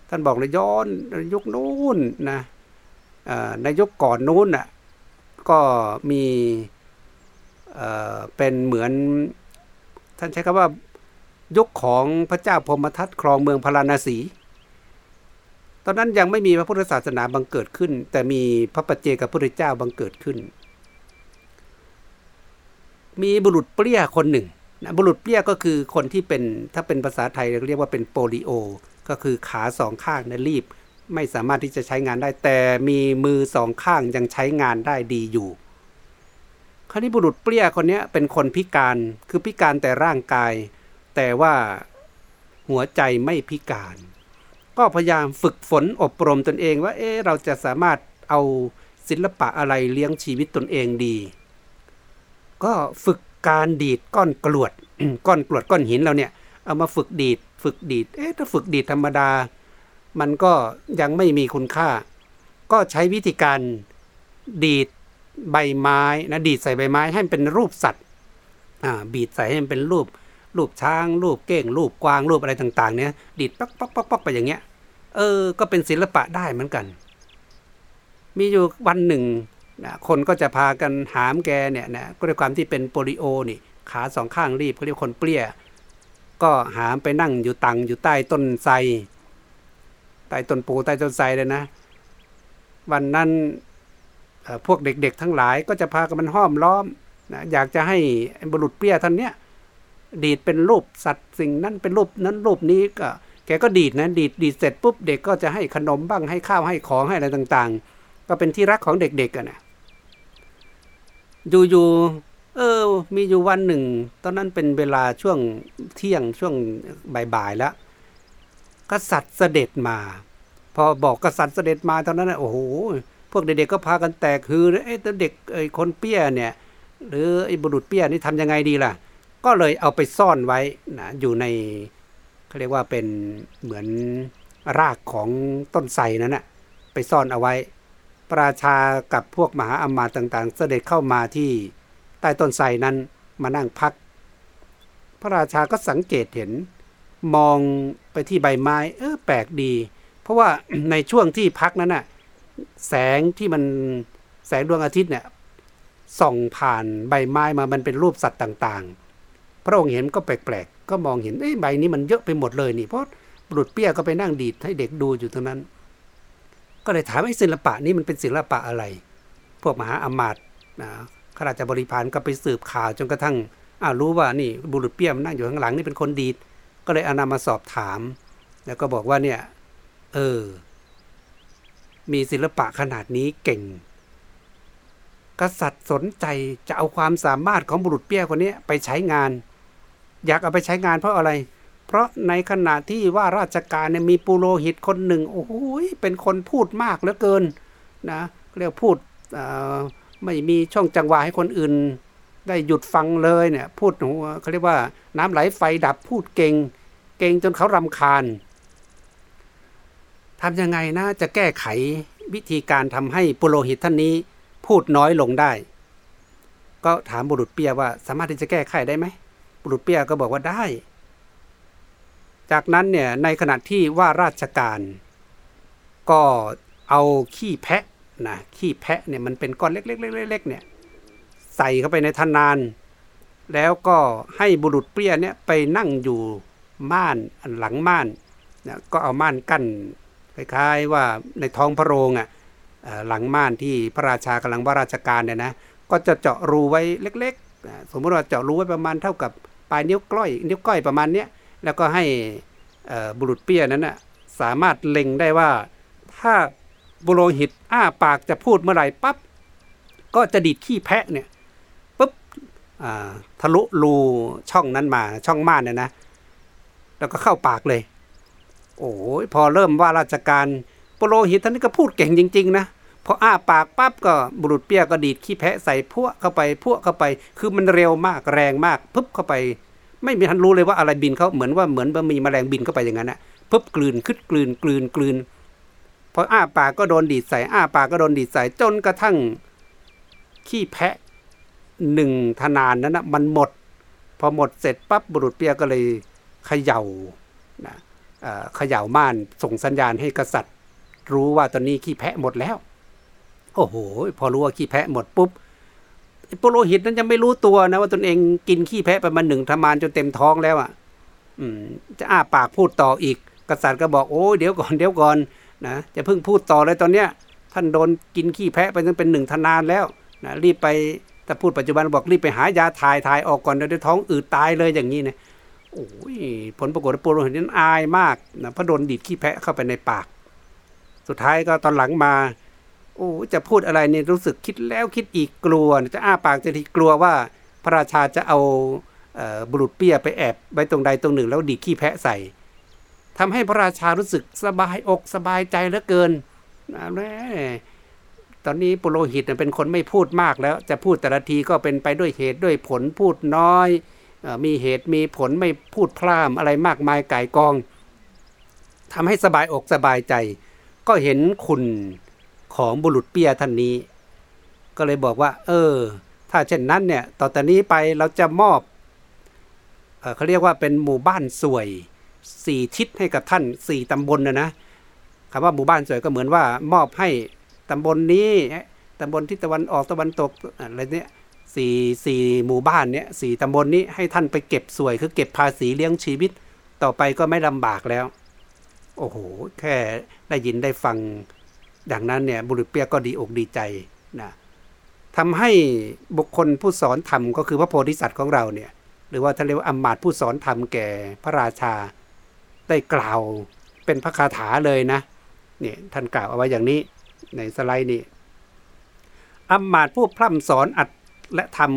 [0.10, 0.86] ท่านบอกเลยย้อน
[1.34, 1.98] ยุคนู้น
[2.30, 2.40] นะ
[3.62, 4.66] ในยุคก่อนนู้นน่ะ
[5.50, 5.60] ก็
[6.10, 6.24] มี
[8.38, 8.92] เป็นเหมือน
[10.20, 10.68] ท่านใช้คำว่า
[11.58, 14.18] ยุคของพระเจ้าพมทัตครองเมืองพาราณสี
[15.86, 18.42] ตอนนั้นยังไม่มีพระพุทธศาสนาบังเกิดขึ้น แต่มี
[18.74, 20.38] พระปัจเจกพระพุทธเจ้าบังเกิดขึ้น
[23.22, 24.48] มีบุรุษเปรี้ยคนหนึ่ง
[24.84, 26.44] นะบุรุษเปรี้ยก็คือคนที่เป็น
[26.74, 28.52] ถ้าเป็นภาษาไทยเรียกว่าเป็นโปลิโอ
[29.10, 30.64] ก็คือขาสองข้างนะรีบ
[31.14, 32.58] ไม่สามารถที่จะใช้งานได้ แต่
[32.90, 35.50] มีมือสองข้างยังใช้งานได้ดีอยู่
[36.92, 38.98] คราวนี้บุรุษเปรี้ยคนนี้เป็นคนพิการ
[39.30, 40.54] คือพิการแต่ร่างกาย
[41.16, 41.54] แต่ว่า
[42.70, 43.98] หัวใจไม่พิการ
[44.78, 47.98] ก็พยายามฝึกฝนอบรมตนเองว่าเอ๊เราจะสามารถ
[48.30, 48.42] เอา
[49.10, 51.18] ศิลปะอะไรเลี้ยงชีวิตตนเองดี
[52.64, 52.74] ก็
[53.06, 54.72] ฝึกการดีดก้อนกรวด
[55.28, 56.32] ก้อนกรวดก้อนหินเราเนี่ย
[56.66, 59.30] เอามาฝึกดีด ฝึกดีด เอ๊ะถ้าฝึกดีดธรรมดา
[60.20, 60.54] มันก็
[61.02, 61.90] ยังไม่มีคุณค่า
[62.72, 63.60] ก็ใช้วิธีการ
[64.64, 64.88] ดีด
[65.52, 68.04] ใบไม้นะดีดใส่ใบไม้ให้มันเป็นรูปสัตว์
[68.84, 70.06] อ่าบีดใส่ให้มันเป็นรูป
[70.58, 74.62] รูปช้าง รูปเก้ง รูปกวาง รูปอะไรต่างๆ เนี่ยดีดป๊อกป๊อกป๊อกป๊อกไปอย่างเงี้ย
[75.16, 76.86] เออ ก็เป็นศิลปะได้เหมือนกัน
[78.38, 79.24] มีอยู่วันหนึ่ง
[79.86, 83.60] นะคนก็จะพากันหามแกเนี่ยนะก็ด้วยความที่เป็นโปลิโอนี่
[83.92, 85.44] ขาสองข้างรีบเขาเรียกคนเปรี้ย
[86.44, 88.76] ก็หามไปนั่งอยู่ตังอยู่ใต้ต้นไทร
[90.30, 91.64] ใต้ต้นปูใต้ต้นไทรเลยนะ
[92.92, 93.30] วันนั้น
[94.66, 96.86] พวกเด็กๆ ทั้งหลายก็จะพากันมันห้อมล้อม
[97.34, 97.98] นะอยากจะให้
[98.52, 99.34] บุรุษเปรี้ยท่านเนี้ย
[100.24, 103.10] ดีดเป็นรูปสัตว์สิ่งนั้นเป็นรูปนั้นรูปนี้ก็
[103.46, 109.60] แกก็ดีดนะดีดดีดเสร็จปุ๊บเด็กก็จะให้ขนมบ้างให้ข้าวให้ของให้อะไรต่างๆ ก็เป็นที่รักของเด็กๆกันนะ
[111.50, 112.84] อยู่ๆเออ
[113.16, 113.84] มีอยู่วันหนึ่ง
[114.24, 115.38] ตอนนั้นเป็นเวลาช่วง
[115.96, 116.54] เที่ยงช่วง
[117.34, 117.74] บ่ายๆแล้ว
[118.92, 119.98] กษัตริย์เสด็จมา
[120.76, 122.58] พอบอกกษัตริย์เสด็จมาตอนนั้นโอ้โห
[123.32, 126.54] พวกเด็กๆก็พากันแตกคือไอ้ตัวเด็กไอ้คนเปี้ยเนี่ย
[127.10, 128.92] หรือไอ้บุรุษเปี้ยนี่ทำยังไงดีล่ะ
[129.46, 130.60] ก็เลยเอาไปซ่อนไว้
[131.00, 131.46] นะอยู่ใน
[132.48, 133.06] เขาเรียกว่าเป็น
[133.64, 133.86] เหมือน
[134.80, 135.30] รากของ
[135.74, 136.44] ต้นไทรนั่นนะ
[136.94, 137.54] ไปซ่อนเอาไว้
[138.30, 138.76] พระราชา
[139.14, 141.50] กับพวกมหาอมาตย์ต่างๆ เสด็จเข้ามาที่
[142.22, 142.96] ใต้ต้นไทรนั้น
[143.42, 143.94] มานั่งพัก
[145.22, 146.52] พระราชาก็สังเกตเห็น
[147.36, 147.58] มอง
[148.12, 149.74] ไปที่ใบไม้ เออแปลกดี
[150.22, 150.50] เพราะว่า
[150.92, 152.04] ในช่วงที่พักนั้นน่ะ
[152.88, 153.64] แสงที่มัน
[154.48, 155.26] แสงดวงอาทิตย์เนี่ย
[156.20, 163.08] ส่องผ่านใบไม้มามันเป็นรูปสัตว์ต่างๆ พระองค์เห็นก็แปลกๆ ก็มองเห็นเอ้ใบนี้มันเยอะไปหมดเลยนี่เพราะ
[163.48, 165.60] บุรุษเปี้ยก็ไปนั่งดีดให้เด็กดูอยู่ตรงนั้น
[166.86, 168.84] ก็เลยถามไอ้ศิลปะนี้มันเป็นศิลปะอะไร
[169.64, 170.44] พวกมหาอมาตย์
[170.82, 170.90] นะ
[171.38, 173.36] ข้าราชบริพารก็ไปสืบข่าวจนกระทั่ง
[173.82, 176.36] อ้ารู้ว่านี่บุรุษเปี้ยมนนั่งอยู่ข้างหลังนี่เป็นคนดีด
[176.86, 178.00] ก็เลยเอานามาสอบถาม
[178.66, 179.40] แล้วก็บอกว่าเนี่ย
[180.14, 180.42] เออ
[182.12, 183.62] มีศิลปะขนาดนี้เก่ง
[185.40, 186.26] กษัตริย์สนใจ
[186.68, 189.32] จะเอาความสามารถของบุรุษเปี้ยคนนี้ไปใช้งาน
[190.28, 191.32] อยากเอาไปใช้งานเพราะอะไร
[191.90, 195.52] เพราะในขณะที่ว่าราชการเนี่ยมีปุโรหิตคนหนึ่ง โอ้โห
[196.02, 197.44] เป็นคนพูดมากเหลือเกิน
[198.12, 198.22] นะ
[198.58, 198.96] เรียกพูด
[200.24, 201.74] ไม่มีช่องจังหวะให้คนอื่น
[202.48, 203.92] ได้หยุดฟังเลยเนี่ยพูด
[204.42, 204.78] เขาเรียกว่า
[205.18, 206.54] น้ำไหลไฟดับพูดเก่ง
[207.20, 208.24] เก่งจนเขารำคาญ
[210.42, 211.66] ทำยังไงนะจะแก้ไข
[212.34, 214.14] วิธีการทำให้ปุโรหิตท่านนี้
[214.66, 215.52] พูดน้อยลงได้
[216.86, 219.06] ก็ถามบุรุษเปียว่าสามารถที่จะแก้ไขได้ไหม
[219.64, 220.64] บุรุษเปียก็บอกว่าได้
[222.52, 224.80] จากนั้นเนี่ยในขณะที่ว่าราชการ
[226.12, 226.22] ก็
[226.90, 227.02] เอา
[227.36, 227.84] ขี้แพะ
[228.28, 229.94] นะขี้แพะเนี่ยมันเป็นก้อนเล็
[230.40, 230.64] กๆๆๆเนี่ย
[231.58, 232.58] ใส่เข้าไปในทนาน
[233.54, 233.98] แล้วก็
[234.38, 236.20] ให้บุรุษเปียเนี่ยไปนั่งอยู่
[236.92, 237.18] ม่าน
[237.60, 238.08] หลังม่าน
[238.68, 239.64] นะก็เอาม่านกั้น
[240.36, 241.04] คล้ายๆว่า
[241.40, 242.28] ในท้องพระโรงอะ
[243.08, 245.52] หลังม่านที่พระราชากำลังว่าราชการเนี่ยนะ
[245.92, 249.32] ก็จะเจาะรูไว้เล็กๆ สมมติว่าเจาะรูไว้ประมาณเท่ากับ
[249.72, 251.28] ปลายนิ้วก้อยนิ้วก้อยประมาณเนี้ย
[251.64, 252.04] แล้วก็ให้
[253.20, 253.96] บุรุษเปี้ยนั้นนะ
[254.40, 255.50] สามารถเล็งได้ว่า
[256.20, 256.34] ถ้า
[257.06, 259.18] บุโรหิตอ้าปากจะพูดเมื่อไหร่ปั๊บ
[260.16, 261.28] ก็จะดีดขี้แพะเนี่ย
[261.98, 262.12] ปุ๊บ
[263.42, 263.96] ทะลุรู
[264.52, 265.90] ช่องนั้นมาช่องม่านเนี่ยนะ
[267.00, 267.82] แล้วก็เข้าปากเลย
[268.78, 270.48] โอ้ยพอเริ่มว่าราชการ
[270.98, 272.66] โปโลหิตท่านนี้ก็พูดเก่งจริง ๆ นะ
[273.06, 277.04] พออ้าปากปั๊บก็บุรุษเปี้ยก็ดีดขี้แพะใส่พวกเข้าไปพวกเข้าไป
[277.40, 279.34] คือมันเร็วมากแรงมากปุ๊บเข้าไป
[280.04, 283.20] ไม่มีทันรู้เลยว่าอะไรบินเขาเหมือนว่าเหมือนว่ามีแมลงบินเข้าไปอย่างนั้นนะ
[283.52, 285.16] ปุ๊บกลืนขึ้นกลืนกลืนกลืน
[286.14, 289.16] พออ้าปากก็โดนดีดใส่อ้าปากก็โดนดีดใส่จนกระทั่ง
[290.48, 290.96] ขี้แพะ
[291.94, 293.50] หนึ่งธนานนั้นนะมันหมด
[294.20, 295.84] พอหมดเสร็จปั๊บบุรุษเปียก็เลย
[296.46, 296.82] เขย่า
[297.66, 297.76] นะ
[298.56, 300.54] เขย่าม่านส่งสัญญาณให้กษัตริย์
[301.14, 302.56] รู้ว่าตอนนี้ขี้แพะหมดแล้ว
[303.56, 303.76] โอ้โห
[304.20, 305.30] พอรู้ว่าขี้แพะหมดปุ๊บ
[306.42, 308.18] ปุโลหิตนั้นยังไม่รู้ตัวนะว่าตนเอง
[308.50, 310.70] กินขี้แพะไปมาหนึ่งธมานจนเต็มท้องแล้วอะ
[312.00, 313.18] จะอ้าปากพูดต่ออีก
[313.50, 315.18] กษัตริย์ก็บอกโอ้เดี๋ยวก่อนเดี๋ยวก่อน
[315.68, 317.08] นะจะเพิ่งพูดต่อเลยตอนเนี้ย
[317.54, 319.86] ท่านโดนกินขี้แพะไปจนเป็นหนึ่งทนานแล้ว
[320.24, 320.68] นะรีบไป
[321.26, 325.16] แต่พูดปัจจุบันบอกรีบไปหายาถ่ายถ่ายออกก่อนเดี๋ยวท้องอืดตายเลยอย่างนี้นะ
[325.74, 326.18] โอ้ย
[326.60, 330.06] ผลปรากฏว่าปูโรหิตนั้นอายมากนะเพราะโดนดีดขี้แพะเข้าไปในปาก
[331.08, 332.14] สุดท้ายก็ตอนหลังมา
[333.00, 337.14] โอ้จะพูดอะไรเนี่ยรู้สึกคิดแล้วคิดอีกกลัว จะอ้าปากจะทีกลัวว่า
[337.64, 338.40] พระราชาจะเอา
[339.52, 342.16] บุรุษเปี้ยไปแอบไว้ตรงใดตรงหนึ่งแล้วดีขี้แพะใส่
[343.18, 346.12] ทำให้พระราชารู้สึกสบายอกสบายใจเหลือเกิน
[346.74, 347.12] นะแม่
[348.46, 353.70] ตอนนี้ปุโรหิตเป็นคนไม่พูดมากแล้ว จะพูดแต่ละทีก็เป็นไปด้วยเหตุด้วยผลพูดน้อย
[354.46, 357.54] มีเหตุมีผลไม่พูดพร่ำอะไรมากมายไก่กอง
[358.94, 360.14] ทำให้สบายอกสบายใจ
[360.88, 361.62] ก็เห็นคุณ
[362.56, 363.76] ของบุรุษเปียท่านนี้
[364.78, 365.74] ก็เลยบอกว่า เออ
[366.32, 368.60] ถ้าเช่นนั้นเนี่ยต่อแต่นี้ไปเราจะมอบ
[370.02, 371.68] เเขาเรียกว่าเป็นหมู่บ้านสวย
[372.46, 374.50] สี่ทิศให้กับท่านสี่ตำบลนะนะ
[375.32, 376.44] คำว่าหมู่บ้านสวยก็เหมือนว่า
[376.74, 377.10] มอบให้
[377.70, 378.32] ตำบลนนี้
[379.00, 381.08] ตำบลทิศตะวันออกตะวันตกอะไรเนี้ย
[381.56, 381.74] สี่
[382.06, 386.32] สี่หมู่บ้านเนี้ยสี่ตำบลนนี้ให้ท่านไปเก็บสวย คือเก็บภาษีเลี้ยงชีวิต
[386.84, 388.06] ต่อไปก็ไม่ลำบากแล้ว
[388.98, 389.18] โอ้โห
[389.60, 389.76] แค่
[390.30, 390.98] ได้ยินได้ฟัง
[391.94, 393.60] ดังนั้นเนี่ยบุรุษเปียก็ดีอกดีใจ
[394.22, 394.32] นะ
[395.18, 395.52] ทำให้
[396.18, 398.70] บุคคลผู้สอนธรรมก็คือพระโพธิสัตว์ของเราเนี่ย
[399.10, 400.88] หรือว่าท่านเรียกว่าอมาตผู้สอนธรรมแก่
[401.24, 401.74] พระราชา
[402.70, 403.20] ได้กล่าว
[403.86, 405.00] เป็นพระคาถาเลยนะ
[405.62, 406.80] เนี่ยท่านกล่าวเอาไว้อย่างนี้
[407.38, 408.02] ในสไลด์นี้
[409.52, 410.90] อัมมาตผู้พร่ำสอนอัด
[411.34, 411.72] และธรรม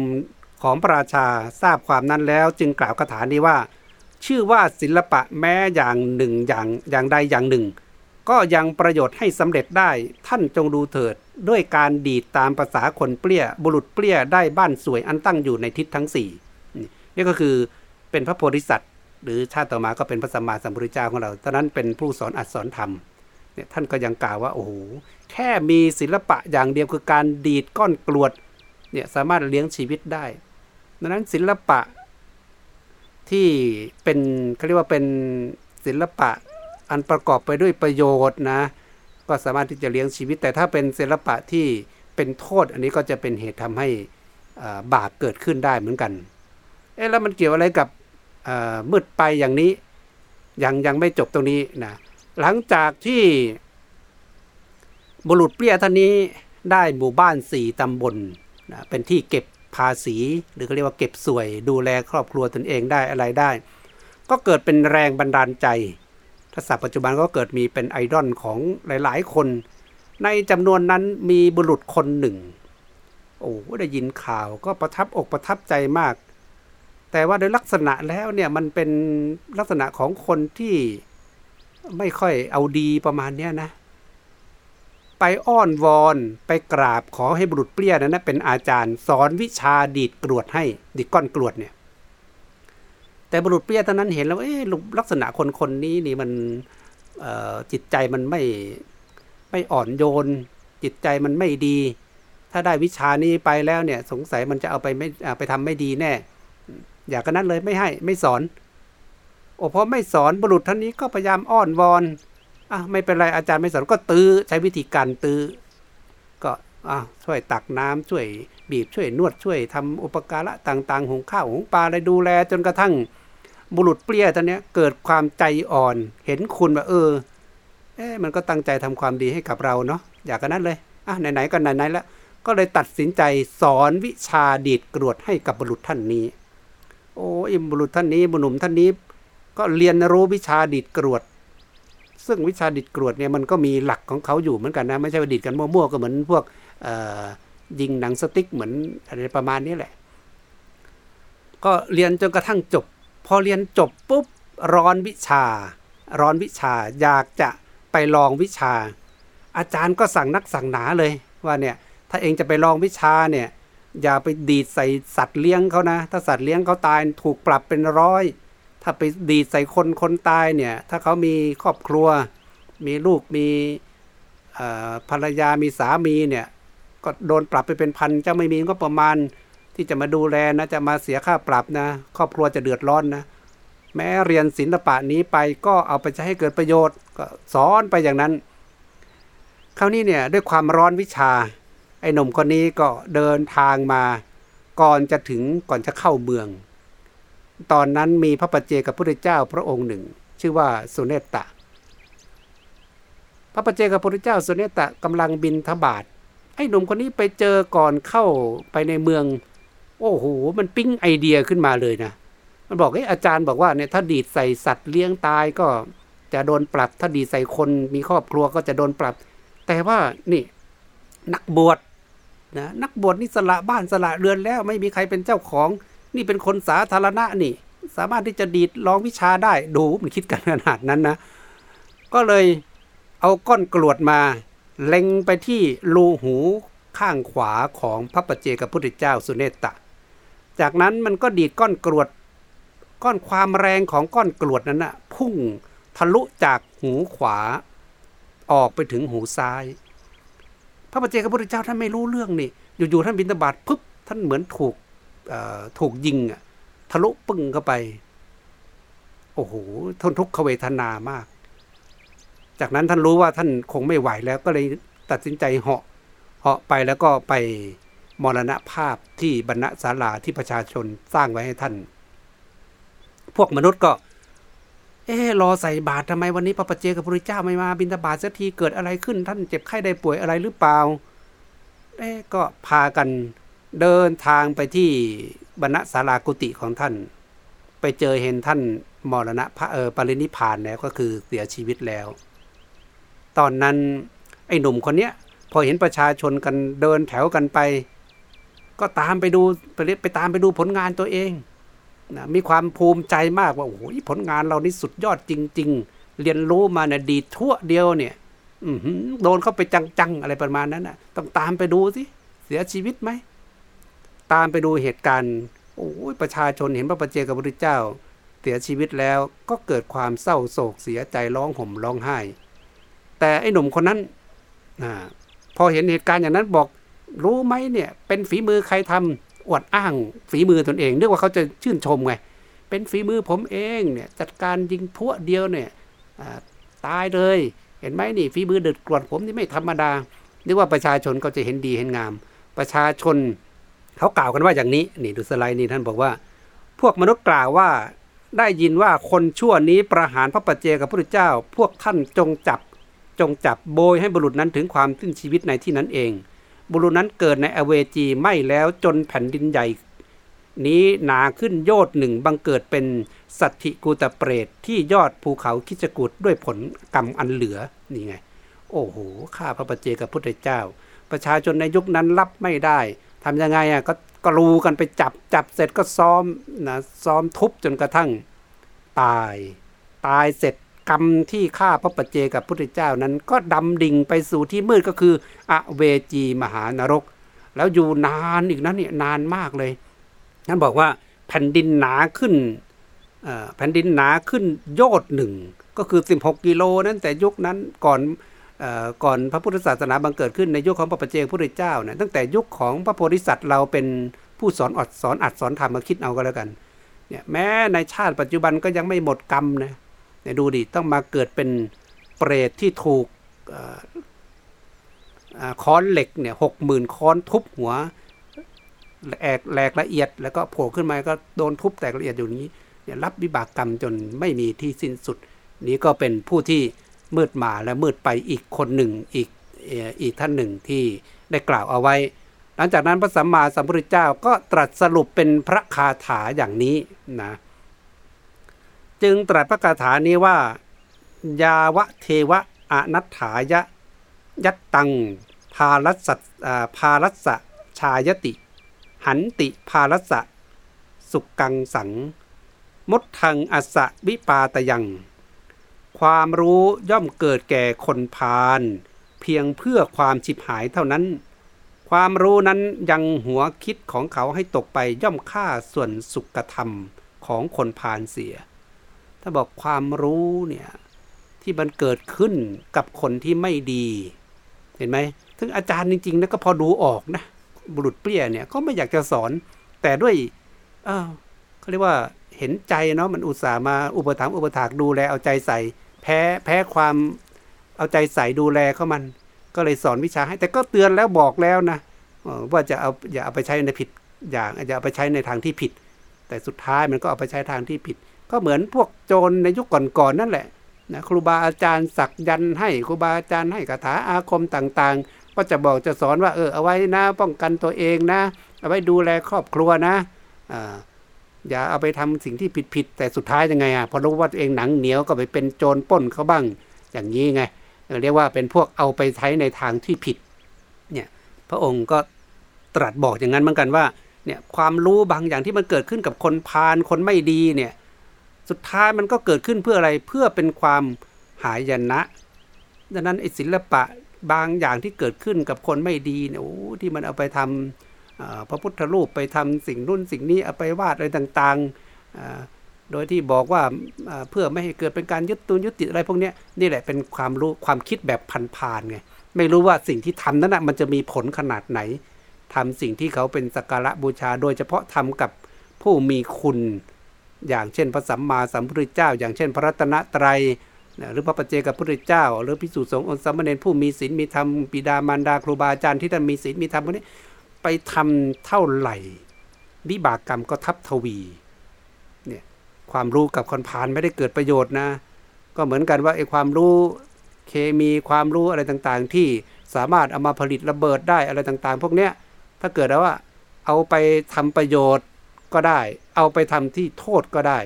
[0.62, 1.26] ของพระราชา
[1.62, 3.56] ทราบความนั้นแล้ว จึงกล่าวคาถานี้ว่า
[4.26, 7.64] ชื่อว่าศิลปะแม้อย่างหนึ่งอย่างอย่างใดอย่างหนึ่ง
[8.30, 9.90] ก็ยังประโยชน์ให้สำเร็จได้
[10.28, 11.14] ท่านจงดูเถิด
[11.48, 16.28] ด้วยการดีดตามภาษาคนเปรี้ย บุรุษเปรี้ยได้บ้านสวยอันตั้งอยู่ในทิศทั้งสี่
[17.14, 17.54] นี่ก็คือ
[18.10, 18.90] เป็นพระโพธิสัตว์
[19.24, 22.90] หรือชาติต่อมาก็เป็นพระสัมมาสัมพุทธเจ้าของเราตอนนั้นเป็นผู้สอนอัดสอนธรรม
[23.54, 24.70] เนี่ยท่านก็ยังกล่าวว่าโอ้โห
[25.32, 28.32] แค่มีศิลปะอย่างเดียวคือการดีดก้อนกรวด
[28.92, 30.24] เนี่ยสามารถเลี้ยงชีวิตได้
[31.00, 31.80] ดังนั้นศิลปะ
[33.30, 33.46] ที่
[34.04, 34.18] เป็น
[34.56, 35.04] เขาเรียกว่าเป็น
[35.86, 36.30] ศิลปะ
[36.92, 38.60] อันประกอบไปด้วยประโยชน์นะ
[39.28, 41.66] ก็สามารถที่จะเลี้ยงชีวิต แต่ถ้าเป็นศิลปะที่
[42.16, 43.88] เป็นโทษ อันนี้ก็จะเป็นเหตุทำให้
[44.94, 46.12] บาปเกิดขึ้นได้เหมือนกัน
[46.96, 47.88] เอ๊ะแล้วมันเกี่ยวอะไรกับ
[48.90, 49.70] มืดไปอย่างนี้
[50.64, 51.92] ยังยังไม่จบตรงนี้นะ
[52.40, 53.22] หลังจากที่
[55.28, 56.12] บุรุษเปรี้ยท่านนี้
[56.72, 58.16] ได้หมู่บ้านสี่ตำบล
[58.72, 59.44] นะเป็นที่เก็บ
[59.76, 60.16] ภาษี
[60.54, 63.50] หรือเขาเรียกว่าเก็บสวย ดูแลครอบครัวตนเองได้อะไรได้
[64.30, 65.66] ก็เกิดเป็นแรงบันดาลใจ
[66.52, 69.46] ถ้าศัพท์ปัจจุบันก็เกิดมีเป็นไอดอลของหลาย ๆ คน
[70.24, 72.36] ในจำนวนนั้นมีบุรุษคนหนึ่ง
[73.40, 76.14] โอ้ได้ยินข่าวก็ประทับอกประทับใจมาก
[77.12, 78.90] แต่ว่าโดยลักษณะแล้วเนี่ยมันเป็น
[79.58, 80.76] ลักษณะของคนที่
[81.98, 83.70] ไม่ค่อยเอาดีประมาณนี้นะ
[85.20, 90.64] ไปอ้อนวอนไปกราบขอให้บุรุษเปรี้ยนั้นนะเป็นอาจารย์ สอนวิชาดีดกรวดให้
[90.96, 91.72] ดีดก้อนกรวดเนี่ย
[93.32, 94.60] แต่บุรุษเปรี้ยตอนนั้นเห็นแล้วเอ๊ะ
[94.98, 96.30] ลักษณะคนคนนี้นี่มัน
[97.72, 98.42] จิตใจมันไม่
[99.50, 100.26] ไม่อ่อนโยน
[100.82, 101.78] จิตใจมันไม่ดี
[102.52, 105.08] ถ้าได้วิชานี้ไปแล้วเนี่ย สงสัยมันจะเอาไปไม่
[105.38, 106.12] ไปทำไม่ดีแน่
[107.10, 108.40] อยากกันนั้นเลยไม่ให้ไม่สอน
[109.56, 112.02] โอ้เพอไม่สอนบุรุษท่านนี้ก็พยายามอ้อนวอน
[112.72, 115.40] อะไม่เป็นไรอาจารย์ไม่สอนก็ตื้อใช้วิธีการตื้อ
[116.44, 116.52] ก็
[116.90, 118.26] อะช่วยตักน้ำช่วย
[118.70, 122.92] บีบช่วยนวดช่วยทำอุปการะต่าง ๆ หุงข้าวหุงปลาอะไรดูแลจนกระทั่ง
[123.76, 125.96] บุรุษเปรี้ยท่านนี้เกิดความใจอ่อน
[126.26, 127.08] เห็นคุณว่าเออ
[127.96, 132.04] เอ๊ะมันก็ตั้งใจทำความดีให้กับเราเนาะอยากกันนั้นเลยอะไหนๆก็ไหนๆแล้ว
[132.46, 133.22] ก็เลยตัดสินใจ
[133.60, 136.24] สอนวิชาดีดกรวดให้กับบุรุษท่านนี้
[137.14, 138.88] โอ้อิมบุรุษท่านนี้บุรุษท่านนี้
[139.58, 141.22] ก็เรียนรู้วิชาดิดกรวด
[142.26, 146.44] ซึ่งวิชาดิดกรวดเนี่ยมันก็มีหลักของเขาอยู่เหมือนกันนะไม่ใช่ว่าดิดกันมั่วๆก็เหมือนพวก
[147.80, 148.72] ยิงหนังสติ๊กเหมือน
[149.06, 149.92] อะไรประมาณนี้แหละ
[151.64, 152.84] ก็เรียนจนกระทั่งจบ
[153.26, 154.26] พอเรียนจบปุ๊บ
[154.74, 155.44] ร้อนวิชา
[156.20, 157.48] ร้อนวิชาอยากจะ
[157.92, 158.72] ไปลองวิชา
[159.56, 161.12] อาจารย์ก็สั่งนักสั่งหนาเลย
[161.46, 161.76] ว่าเนี่ย
[162.10, 163.48] ถ้าเองจะไปลองวิชาเนี่ย
[164.02, 168.24] อย่าไปดีดใส่สัตว์เลี้ยงเขานะ ถ้าสัตว์เลี้ยงเขาตายถูกปรับเป็นร้อย
[168.82, 172.08] ถ้าไปดีดใส่คนคนตายเนี่ยถ้าเขามีครอบครัว
[172.86, 173.48] มีลูกมี
[175.08, 176.46] ภรรยามีสามีเนี่ย
[177.04, 179.16] ก็โดนปรับไปเป็นพันเจ้าไม่มีก็ประมาณ
[179.74, 183.22] ที่จะมาดูแลนะจะมาเสียค่าปรับนะ ครอบครัวจะเดือดร้อนนะ
[183.96, 188.32] แม้เรียนศิลปะนี้ไปก็เอาไปใช้ให้เกิดประโยชน์ก็สอนไปอย่างนั้น
[189.78, 191.32] คราวนี้เนี่ยด้วยความร้อนวิชา
[192.00, 194.02] ไอ้หนุ่มคนนี้ก็เดินทางมา
[194.80, 196.46] ก่อนจะถึงก่อนจะเข้าเมือง
[197.72, 200.02] ตอนนั้นมีพระปัจเจกับพระพุทธเจ้าพระองค์หนึ่ง
[200.40, 201.44] ชื่อว่าสุเนตตะ
[203.54, 206.04] พระปัจเจกับพระพุทธเจ้าสุเนตตะกำลังบินทบาท
[206.56, 208.24] ไอ้หนุ่มคนนี้ไปเจอก่อนเข้า
[208.72, 209.24] ไปในเมือง
[210.02, 210.26] โอ้โห
[210.58, 212.12] มันปิ้งไอเดียขึ้นมาเลยนะ
[212.68, 215.68] มันบอกไอ้อาจารย์บอกว่าเนี่ยถ้าดีดใส่สัตว์เลี้ยงตายก็
[216.34, 219.14] จะโดนปรับ ถ้าดีดใส่คนมีครอบครัวก็จะโดนปรับ
[219.66, 219.98] แต่ว่า
[220.32, 220.42] นี่
[221.34, 221.78] นักบวช
[222.58, 225.68] นะนักบวชนี่สละบ้านสละเรือนแล้วไม่มีใครเป็นเจ้าของ
[226.14, 227.52] นี่เป็นคนสาธารณะนี่
[227.96, 231.16] สามารถที่จะดีดลองวิชาได้ดูมันคิดกันขนาดนั้นนะ
[232.14, 232.44] ก็เลย
[233.20, 234.20] เอาก้อนกรวดมา
[234.86, 235.62] เล็งไปที่
[235.94, 236.36] รูหู
[236.98, 239.72] ข้างขวาของพระปัจเจกพุทธเจ้าสุเนตตะ
[240.60, 242.08] จากนั้นมันก็ดีดก้อนกรวด
[243.04, 245.34] ก้อนความแรงของก้อนกรวดนั้นนะ่ะพุ่ง
[245.96, 247.38] ทะลุจากหูขวา
[248.52, 249.64] ออกไปถึงหูซ้าย
[250.90, 254.74] พระปัจเจกพุทธเจ้าท่านไม่รู้เรื่องนี่อยู่ๆท่านบินตบาทปุ๊บท่านเหมือนถูก
[255.78, 256.40] ถูกยิงอะ
[256.90, 257.72] ทะลุปึ้งเข้าไป
[259.34, 259.54] โอ้โห
[260.02, 261.24] ทนทุกขเวทนามาก
[262.60, 264.64] จากนั้นท่านรู้ว่าท่านคงไม่ไหวแล้วก็เลย
[265.10, 265.82] ตัดสินใจเหาะ
[266.42, 267.34] เหาะไปแล้วก็ไป
[268.22, 271.74] มรณภาพที่บรรณศาลาที่ประชาชนสร้างไว้ให้ท่าน
[273.36, 273.92] พวกมนุษย์ก็
[275.06, 280.78] เอ๊รอใส่บาตรทำไมวันนี้พระปเจกับพระพุทธเจ้าไม่มาบิณฑบาตสักทีเกิดอะไรขึ้น ท่านเจ็บไข้ได้ป่วยอะไรหรือเปล่า
[281.98, 283.08] เอ๊ก็พากัน
[283.80, 284.90] เดินทางไปที่
[285.60, 286.94] บรรณศาลากุติของท่าน
[287.80, 288.60] ไปเจอเห็นท่าน
[289.10, 292.06] มรณะพระเออปรินิพานแล้วก็คือเสียชีวิตแล้ว
[293.38, 293.76] ตอนนั้น
[294.48, 295.12] ไอ้หนุ่มคนเนี้ย
[295.52, 297.58] พอเห็นประชาชนกันเดินแถวกันไป
[298.82, 299.42] ก็ตามไปดู
[299.74, 301.30] ไปไปตามไปดูผลงานตัวเอง
[302.16, 308.14] นะมีความภูมิใจมากว่าโอ้โหผลงานเรานี่สุดยอดจริง ๆ เรียนรู้มาเนี่ยดีทั่วเดียวเนี่ย
[309.22, 309.60] โดนเข้าไป
[309.98, 312.02] จังๆอะไรประมาณนั้นนะต้องตามไปดูสิ
[312.46, 313.10] เสียชีวิตไหม
[314.32, 315.34] ตามไปดูเหตุการณ์
[315.76, 317.78] โอ้ยประชาชนเห็นพระประเจกับพระพุทธเจ้า
[318.42, 319.18] เสียชีวิตแล้ว
[319.50, 322.18] ก็เกิดความเศร้าโศกเสียใจร้องห่มร้องไห้
[323.20, 323.98] แต่ไอ้หนุ่มคนนั้น
[324.82, 324.84] อ
[325.56, 326.66] พอเห็นเหตุการณ์อย่างนั้นบอก
[327.24, 329.94] รู้ไหมเนี่ย เป็นฝีมือใครทำอวดอ้าง
[330.30, 332.12] ฝีมือตนเองนึกว่าเขาจะชื่นชมไง
[332.68, 335.68] เป็นฝีมือผมเองเนี่ยจัดการยิงพวกเดียวเนี่ย
[336.86, 337.38] ตายเลย
[337.80, 339.90] เห็นไหมนี่ฝีมือเดือดกรวดผมนี่ไม่ธรรมดา
[340.46, 342.12] นึกว่าประชาชนก็จะเห็นดีเห็นงาม
[342.58, 343.16] ประชาชน
[343.98, 346.10] เขากล่าวกันว่าอย่างนี้นี่ดูสไลด์นี่ท่านบอกว่า
[346.80, 347.68] พวกมนุษย์กล่าวว่า
[348.38, 352.60] ได้ยินว่าคนชั่วนี้ประหารพระปัจเจกับพระพุทธเจ้า พวกท่านจงจับ
[353.20, 356.10] จงจับโบยให้บุรุษนั้นถึงความสิ้นชีวิตในที่นั้นเอง
[356.70, 359.66] บุรุษนั้นเกิดในอเวจีไม่แล้วจนแผ่นดินใหญ่
[360.66, 362.84] นี้หนาขึ้นโยดหนึ่งบังเกิดเป็น
[363.40, 366.58] สัตถิกูตเปรตที่ยอดภูเขาคิจกุฏด้วยผล
[366.94, 367.58] กรรมอันเหลือ
[367.92, 368.14] นี่ไง
[368.70, 368.96] โอ้โห
[369.36, 370.60] ข้าพระปเจกับพุทธเจ้า
[371.10, 372.78] ประชาชนในยุคนั้นรับไม่ได้
[373.24, 373.94] ทำยังไงอะก็
[374.26, 376.24] กรูกันไปจับจับเสร็จก็ซ้อม
[376.66, 378.08] นะซ้อมทุบจนกระทั่ง
[379.02, 379.34] ตาย
[380.06, 380.54] ตายเสร็จ
[380.88, 385.14] กรรมที่ฆ่าพระปัจเจกับพุทธเจ้านั้นก็ดำดิ่งไปสู่ที่มืดก็คือ
[385.50, 387.02] อเวจีมหานรก
[387.56, 389.72] แล้วอยู่นานอีกนั้นเนี่ยนานมากเลย
[390.48, 390.88] ท่านบอกว่า
[391.28, 392.34] แผ่นดินหนาขึ้น
[393.56, 395.32] แผ่นดินหนาขึ้นโยดหนึ่ง
[395.78, 398.00] ก็คือ 16 กิโลนั้นแต่ยุคนั้นก่อน
[399.04, 403.86] ก่อนพระพุทธศาสนาบังเกิดขึ้นในยุคของพระปัจเจกพุทธเจ้าเนี่ยตั้งแต่ยุคของพระโพธิสัตว์เราเป็น
[404.38, 406.48] ผู้สอนอดสอนอัดสอนธรรมมาคิดเอาก็แล้วกัน
[407.08, 409.72] เนี่ยแม้ในชาติปัจจุบันก็ยังไม่หมดกรรมนะ
[410.22, 411.48] เนี่ยดูดิต้องมาเกิดเป็น
[412.18, 413.06] เปรตที่ถูก
[415.62, 417.72] ค้อนเหล็กเนี่ยหกหมื่นค้อนทุบหัว
[419.22, 422.44] แอกแหลกละเอียดแล้วก็โผล่ขึ้นมาก็โดนทุบแตกละเอียดอยู่นี้
[422.84, 425.16] เนี่ยรับวิบากกรรมจนไม่มีที่สิ้นสุด
[425.68, 426.62] นี้ก็เป็นผู้ที่
[427.16, 429.28] มืดมาและมืดไปอีกคนหนึ่งอีก
[430.02, 430.84] อีกท่านหนึ่งที่
[431.30, 431.96] ได้กล่าวเอาไว้
[432.56, 436.76] หลังจากนั้นพระสัมมาสัมพุทธเจ้าก็ตรัสสรุปเป็นพระคาถาอย่างนี้
[437.22, 437.32] นะ
[439.02, 440.36] จึงตรัสพระคาถานี้ว่า
[441.42, 442.40] ยาวะเทวะ
[442.72, 443.60] อนัตถายะ
[444.44, 444.90] ยัตตัง
[445.54, 446.08] ภาลัสส
[446.76, 448.32] ภาลัสสะายติ
[449.06, 450.20] หันติภาลสะ
[451.10, 451.90] สุกังสัง
[452.90, 454.84] มดทังอสะวิปาตยัง
[455.98, 458.60] ความรู้ย่อมเกิดแก่คนพาล
[459.20, 461.04] เพียงเพื่อความฉิบหายเท่านั้น
[461.90, 466.70] ความรู้นั้นยังหัวคิดของเขาให้ตกไปย่อมฆ่าส่วนสุขธรรม
[467.26, 468.34] ของคนพาลเสีย
[469.22, 470.68] ถ้าบอกความรู้เนี่ย
[471.42, 472.34] ที่มันเกิดขึ้น
[472.76, 473.86] กับคนที่ไม่ดี
[474.78, 474.98] เห็นไหม
[475.38, 477.22] ถึงอาจารย์จริงๆนะก็พอดูออกนะ
[477.74, 479.30] บุรุษเปรี้ยเนี่ยก็ไม่อยากจะสอน
[479.82, 480.14] แต่ด้วย
[480.84, 481.06] เออ
[481.60, 481.96] เขาเรียกว่า
[482.38, 485.58] เห็นใจเนาะมันอุตส่าห์มาอุปถัมภ์อุปถากดูแลเอาใจใส่
[486.02, 486.94] แพ้แพ้ความ
[487.76, 489.02] เอาใจใส่ดูแลเขามัน
[489.56, 491.78] ก็เลยสอนวิชาให้ แต่ก็เตือนแล้วบอกแล้วนะ
[492.52, 493.88] ว่าจะเอาอย่าเอาไปใช้ในผิด
[494.32, 495.72] อย่างอย่าเอาไปใช้ในทางที่ผิด
[496.28, 497.96] แต่สุดท้ายมันก็เอาไปใช้ทางที่ผิด
[498.32, 499.66] ก็เหมือนพวกโจรในยุค
[499.98, 500.46] ก่อนๆนั่นแหละ
[500.92, 508.20] นะครูบาอาจารย์สักยันให้ครูบาอาจารย์ให้คาถาอาคมต่างๆ ก็จะบอกจะสอนว่าเออเอาไว้นะป้องกันตัวเองนะ
[508.60, 509.94] เอาไว้ดูแลครอบครัวนะ
[510.52, 510.74] อ่า
[511.48, 516.44] อย่าเอาไปทำสิ่งที่ผิดๆแต่สุดท้ายยังไงอะพอรู้ว่าตัวเองหนังเหนียวก็ไปเป็นโจรป้นเขาบ้าง
[516.92, 517.42] อย่างนี้ไง
[518.02, 520.16] เรียกว่าเป็นพวกเอาไปใช้ในทางที่ผิด
[520.92, 521.08] เนี่ย
[521.50, 521.98] พระองค์ก็
[522.76, 523.84] ตรัสบอกอย่างนั้นเหมือนกันว่า
[524.26, 527.72] เนี่ยความรู้บางอย่างที่มันเกิดขึ้นกับคนพาลคนไม่ดีเนี่ย
[528.52, 530.82] สุดท้ายมันก็เกิดขึ้นเพื่ออะไรเพื่อเป็นความ
[531.44, 532.00] หายนะ
[532.94, 533.82] ดังนั้นไอ้ศิลปะ
[534.32, 543.62] บางอย่างที่เกิดขึ้นกับคนไม่ดีเนี่ยโอ้ที่มันเอาไปทำพระพุทธรูปไปทำสิ่งนู่นสิ่งนี้เอาไปวาดอะไรต่างๆ โดยที่บอกว่า
[544.30, 546.30] เพื่อไม่ให้เกิดเป็นการยึดตุนยึดติดอะไรพวกนี้
[546.60, 548.20] นี่แหละเป็นความรู้ความคิดแบบ
[548.56, 548.98] พันๆไง
[549.36, 551.80] ไม่รู้ว่าสิ่งที่ทำนั้นนะมันจะมีผลขนาดไหน
[552.54, 555.30] ทำสิ่งที่เขาเป็นสักการะบูชา โดยเฉพาะทำกับ
[555.82, 556.58] ผู้มีคุณ
[557.48, 560.40] อย่างเช่นพระสัมมาสัมพุทธเจ้า อย่างเช่น พระรัตนตรัย
[561.12, 567.04] หรือพระปัจเจกพุทธเจ้า หรือพิสุสงฆ์องค์สมณเณรผู้มีศีลมีธรรมปิดามารดาครูบาอาจารย์ที่ท่านมีศีลมีธรรมพวกนี้
[567.62, 568.96] ไปทำเท่าไหร่
[569.90, 571.18] วิบากกรรมก็ทับทวี
[572.26, 572.42] เนี่ย
[572.92, 574.88] ความรู้กับคนพานไม่ได้เกิดประโยชน์นะ
[575.56, 576.74] ก็เหมือนกันว่าไอ้ความรู้
[577.48, 579.28] เคมีความรู้อะไรต่างๆ ที่
[579.74, 582.10] สามารถเอามาผลิตระเบิดได้อะไรต่างๆ พวกเนี้ย
[582.60, 583.14] ถ้าเกิดแล้วว่า
[583.66, 583.94] เอาไป
[584.34, 585.06] ทำประโยชน์
[585.54, 585.80] ก็ได้
[586.16, 587.58] เอาไปทำที่โทษก็ได้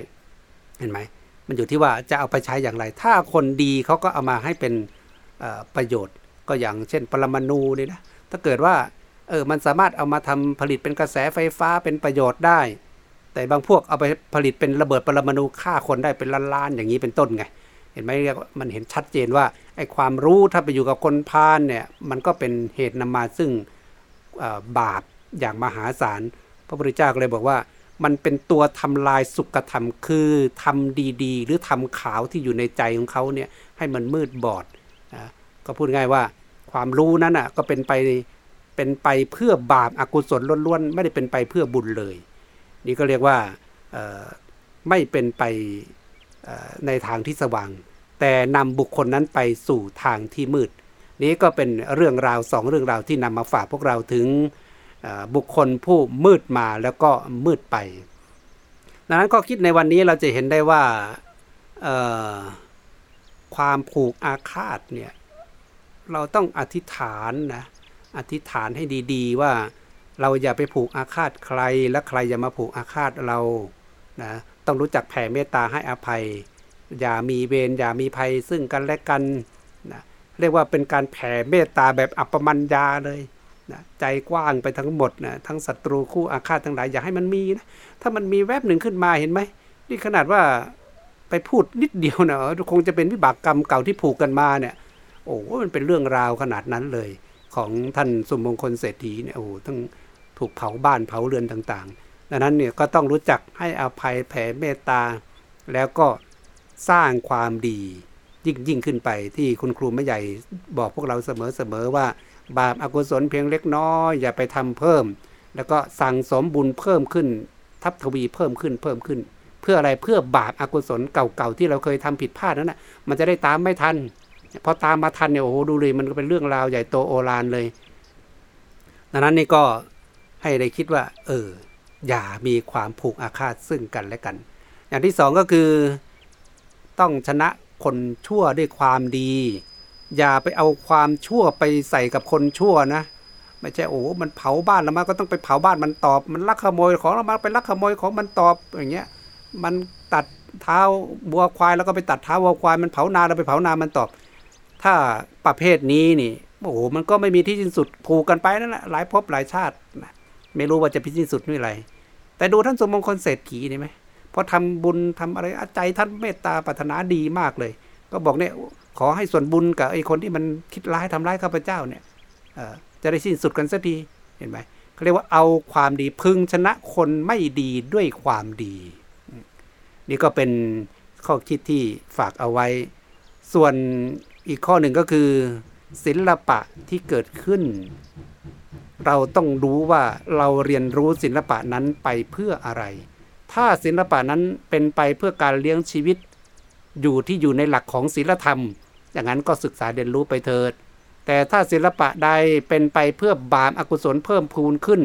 [0.79, 0.99] เห็นไหม
[1.47, 4.73] มันอยู่ที่ว่าจะเอาไปใช้อย่างไร ถ้าคนดีเขาก็เอามาให้เป็น
[5.75, 6.15] ประโยชน์
[6.47, 8.75] ก็อย่างเช่น ปรมาณูนี่นะ ถ้าเกิดว่า
[9.29, 12.61] เออ มันสามารถเอามาทำผลิตเป็นกระแสไฟฟ้าเป็นประโยชน์ได้
[13.33, 17.43] แต่บางพวกเอาไปผลิตเป็นระเบิดปรมาณูฆ่าคนได้เป็นล้านๆอย่างนี้เป็นต้นไง
[17.93, 18.11] เห็นไหม
[18.59, 23.51] มันเห็นชัดเจนว่าไอ้ความรู้ถ้าไปอยู่กับคนพาลเนี่ย มันก็เป็นเหตุนำมาซึ่ง
[24.79, 25.01] บาป
[25.39, 26.21] อย่างมหาศาล
[26.67, 27.57] พระพุทธเจ้าก็เลยบอกว่า
[28.03, 30.29] มันเป็นตัวทำลายสุขธรรมคือ
[30.63, 34.65] ทำดีๆ หรือทำขาวที่อยู่ในใจของเขาเนี่ยให้มันมืดบอด
[35.15, 35.29] นะ
[35.65, 36.23] ก็พูดง่ายว่า
[36.71, 37.93] ความรู้นั้นอะก็เป็นไป
[38.75, 42.15] เป็นไปเพื่อบาปอากุศลล้วนๆไม่ได้เป็นไปเพื่อบุญเลย
[42.87, 43.37] นี่ก็เรียกว่า
[44.89, 45.43] ไม่เป็นไป
[46.85, 47.69] ในทางที่สว่าง
[48.19, 50.69] แต่นำบุคคลนั้นไปสู่ทางที่มืด
[51.23, 54.25] นี้ก็เป็นเรื่องราวสองเรื่องราวที่นำมาฝากพวกเราถึง
[55.35, 57.11] บุคคลผู้มืดมาแล้วก็
[57.45, 57.77] มืดไป
[59.07, 60.83] ดังนั้นก็คิดในวันนี้เราจะเห็นได้ว่า
[63.55, 65.11] ความผูกอาฆาตเนี่ย
[66.11, 67.63] เราต้องอธิษฐานนะ
[68.17, 68.83] อธิษฐานให้
[69.13, 69.51] ดีๆ ว่า
[70.21, 73.39] เราอย่าไปผูกอาฆาตใคร และใครอย่ามาผูกอาฆาตเรา
[74.21, 74.31] นะ
[74.65, 76.23] ต้องรู้จักแผ่เมตตาให้อภัย
[76.99, 79.21] อย่ามีเวรอย่ามีภัยซึ่งกันและกัน
[79.91, 80.01] นะ
[80.39, 83.19] เรียกว่าเป็นการแผ่เมตตาแบบอัปมัญญาเลย
[83.71, 87.65] นะใจกว้างไปทั้งหมดนะทั้งศัตรูคู่อาฆาตทั้งหลายอย่าให้มันมีนะ
[88.01, 89.39] ถ้ามันมีแวบหนึ่งขึ้นมาเห็นไหม
[89.89, 90.41] นี่ขนาดว่า
[91.29, 92.37] ไปพูดนิดเดียวนะ
[92.71, 94.75] คงจะเป็นวิบากกรรมเก่าที่ผูกกันมาเนี่ย
[95.25, 97.09] โอ้มันเป็นเรื่องราวขนาดนั้นเลย
[97.55, 99.77] ของท่านสมมงคลเศรษฐีเนี่ยโอ้ทั้ง
[100.37, 105.01] ถูกเผาบ้านเผาเรือนต่างๆ ดังนั้นเนี่ยก็ต้องรู้จักให้อภัยแผ่เมตตา
[105.73, 106.07] แล้วก็
[106.89, 107.79] สร้างความดี
[108.45, 110.19] ยิ่งยิ่งขึ้นไปที่คุณครูแม่ใหญ่
[110.77, 112.05] บอกพวกเราเสมอๆว่า
[112.59, 115.05] บาปอากุศลเพียงเล็กน้อย อย่าไปทำเพิ่ม
[115.55, 117.27] แล้วก็สั่งสมบุญเพิ่มขึ้น
[117.83, 119.19] ทับทวีเพิ่มขึ้นเพิ่มขึ้น
[119.61, 123.95] เพื่ออะไรเพื่อบาปอากุศลเก่าๆที่เราเคยทำผิดพลาดนั้นนะมันจะได้ตามไม่ทัน
[124.65, 127.65] พอตามมาทันเนี่ยโอ้โหดูเลยมันก็เป็นเรื่องราวใหญ่โตโอฬารเลย
[129.11, 129.63] ดังนั้นนี่ก็
[130.41, 131.47] ให้ได้คิดว่า เออ
[132.07, 134.35] อย่ามีความผูกอาฆาตซึ่งกันและกัน
[134.89, 135.69] อย่างที่สองก็คือ
[136.99, 137.49] ต้องชนะ
[137.83, 137.95] คน
[138.27, 139.33] ชั่วด้วยความดี
[140.17, 143.03] อย่าไปเอาความชั่วไปใส่กับคนชั่วนะ
[143.61, 149.07] ไม่ใช่โอ้มันเผาบ้านเรามาก็ต้องไปเผาบ้านมันตอบ มันลักขโมยของเรามาไปลักขโมยของมันตอบอย่างเงี้ย
[149.63, 149.73] มัน
[150.13, 150.25] ตัด
[150.61, 150.81] เท้า
[151.31, 154.07] บัวควายแล้วก็ไปตัดเท้าวัวควายมันเผานาเราไปเผานามันตอบ
[154.83, 154.93] ถ้า
[155.45, 160.11] ประเภทนี้นี่โอ้โหมันก็ไม่มีที่สิ้นสุดผูกกันไปนั่นแหละหลายภพหลายชาตินะ
[160.55, 161.71] ไม่รู้ว่าจะพิสิ้นสุดเมื่อไร
[162.37, 163.87] แต่ดูท่านสมมงคลเศรษฐีนี่ไหม
[164.33, 167.71] พอทำบุญทำอะไรใจท่านเมตตาปรารถนาดีมากเลย
[168.11, 168.53] ก็บอกเนี่ย
[168.99, 170.43] ขอให้ส่วนบุญกับไอ้คนที่มัน
[170.73, 172.03] คิดร้ายทำร้ายข้าพเจ้าเนี่ย
[173.01, 173.95] จะได้สิ้นสุดกันสักที
[174.37, 174.57] เห็นไหม
[174.93, 175.43] เขาเรียกว่าเอา
[175.73, 178.75] ความดีพึงชนะคนไม่ดีด้วยความดี
[180.09, 180.51] นี่ก็เป็น
[181.25, 181.83] ข้อคิดที่
[182.17, 182.67] ฝากเอาไว้
[183.53, 183.73] ส่วน
[184.47, 185.29] อีกข้อหนึ่งก็คือ
[186.05, 187.61] ศิลปะที่เกิดขึ้น
[189.05, 190.03] เราต้องรู้ว่า
[190.37, 192.83] เราเรียนรู้ศิลปะนั้นไปเพื่ออะไร
[193.53, 196.17] ถ้าศิลปะนั้นเป็นไปเพื่อการเลี้ยงชีวิต
[197.01, 198.59] อยู่ที่อยู่ในหลักของศีลธรรม
[199.17, 200.71] อย่างนั้นก็ศึกษาเรียนรู้ไปเถิด
[201.25, 202.29] แต่ถ้าศิลปะใด
[202.69, 205.01] เป็นไปเพื่อบาปอากุศลเพิ่มพูนขึ้น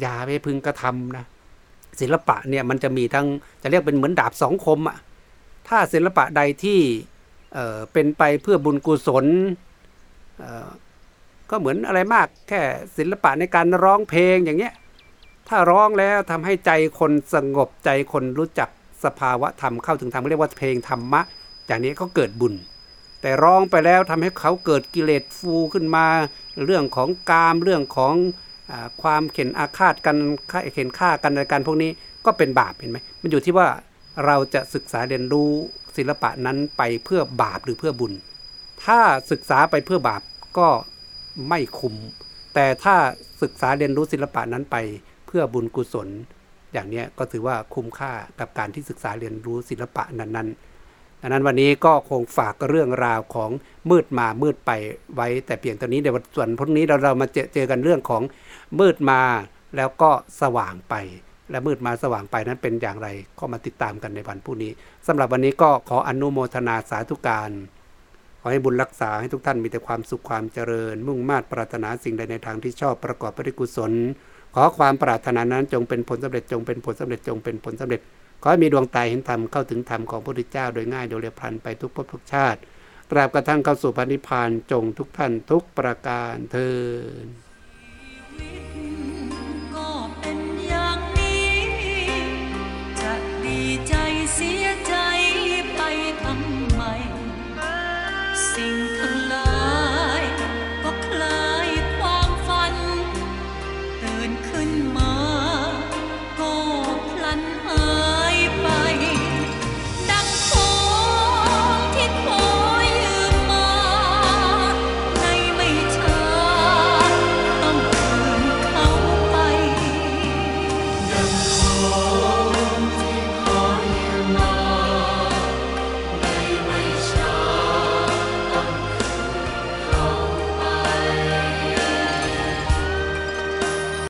[0.00, 1.24] อย่าไปพึงกระทำนะ
[2.00, 3.26] ศิลปะเนี่ยมันจะมีทั้ง
[3.62, 4.96] จะเรียกเป็นเหมือนดาบสองคมอะ่ะ
[5.68, 6.80] ถ้าศิลปะใดที่
[7.52, 9.26] เเป็นไปเพื่อบุญกุศล
[11.50, 12.60] ก็เหมือนอะไรมากแค่
[12.96, 14.74] ศิลปะในการร้องเพลงอย่างเงี้ย
[15.48, 18.68] ถ้าร้องแล้วทำให้ใจคนสงบใจคนรู้จัก
[19.04, 21.20] สภาวะธรรมเข้าถึงธรรมเรียกว่าเพลงธรรมะ
[21.66, 22.54] อย่างนี้เขาเกิดบุญ
[23.20, 26.06] แต่ร้องไปแล้วทำให้เขาเกิดกิเลสฟูขึ้นมา
[26.64, 28.14] เรื่องของกามเรื่องของ
[28.70, 30.16] อความเข็นอาฆาตกัน
[30.74, 31.90] เข็นฆ่ากันในการพวกนี้
[32.26, 33.68] ก็เป็นบาปเห็นไหมมันอยู่ที่ว่า
[34.26, 35.50] เราจะศึกษาเรียนรู้
[35.96, 38.12] ศิลปะนั้นไปเพื่อบาปหรือเพื่อบุญ
[38.84, 39.00] ถ้า
[39.30, 40.22] ศึกษาไปเพื่อบาป
[40.58, 40.68] ก็
[41.48, 41.94] ไม่คุ้ม
[42.54, 42.96] แต่ถ้า
[43.42, 44.76] ศึกษาเรียนรู้ศิลปะนั้นไป
[45.26, 46.08] เพื่อบุญกุศล
[46.72, 50.67] อย่างนี้ก็ถือว่าคุ้มค่ากับการที่ศึกษาเรียนรู้ศิลปะนั้นๆ
[51.20, 53.50] ดังนั้นวันนี้ก็คงฝากเรื่องราวของ
[53.90, 54.70] มืดมามืดไป
[55.14, 58.22] ไว้แต่เพียงตอนนี้เดี๋ยวส่วนพวกนี้เราเรามาเจอเจอกันเรื่องของ
[58.78, 59.20] มืดมา
[59.76, 60.10] แล้วก็
[60.40, 60.94] สว่างไป
[61.50, 63.08] และมืดมาสว่างไปนั้นเป็นอย่างไร
[63.38, 64.72] ก็มาติดตามกันในวันพรุ่งนี้
[65.06, 67.50] สำหรับวันนี้ก็ขออนุโมทนาสาธุการ
[68.40, 73.92] ขอให้บุญรักษาให้ทุกท่านมีแต่ความสุขความเจริญ มุ่งมา่ปรารถนาสิ่งใดในทางที่ชอบประกอบไปด้วยกุศล
[74.54, 78.00] ขอความปรารถนานั้นจงเป็นผลสำเร็จจงเป็นผลสำเร็จจงเป็นผลสำเร็จ
[78.42, 82.58] ขอให้มีดวงตาเห็นธรรมเข้าถึงธรรมของพระพุทธเจ้าโดยง่ายโดยเรียพลันไปทุกภพทุกชาติ
[83.10, 86.70] ตราบกระทั่งเข้าสู่พันิพพานจงทุกท่านทุกประการเทิ
[87.24, 87.26] น
[89.74, 91.52] ก็เป็นอย่างนี้
[93.00, 93.12] จะ
[93.44, 93.94] ดีใจ
[94.34, 94.94] เสียใจ
[95.76, 95.80] ไป
[96.22, 96.82] ทำไม
[98.52, 98.76] สิ่ง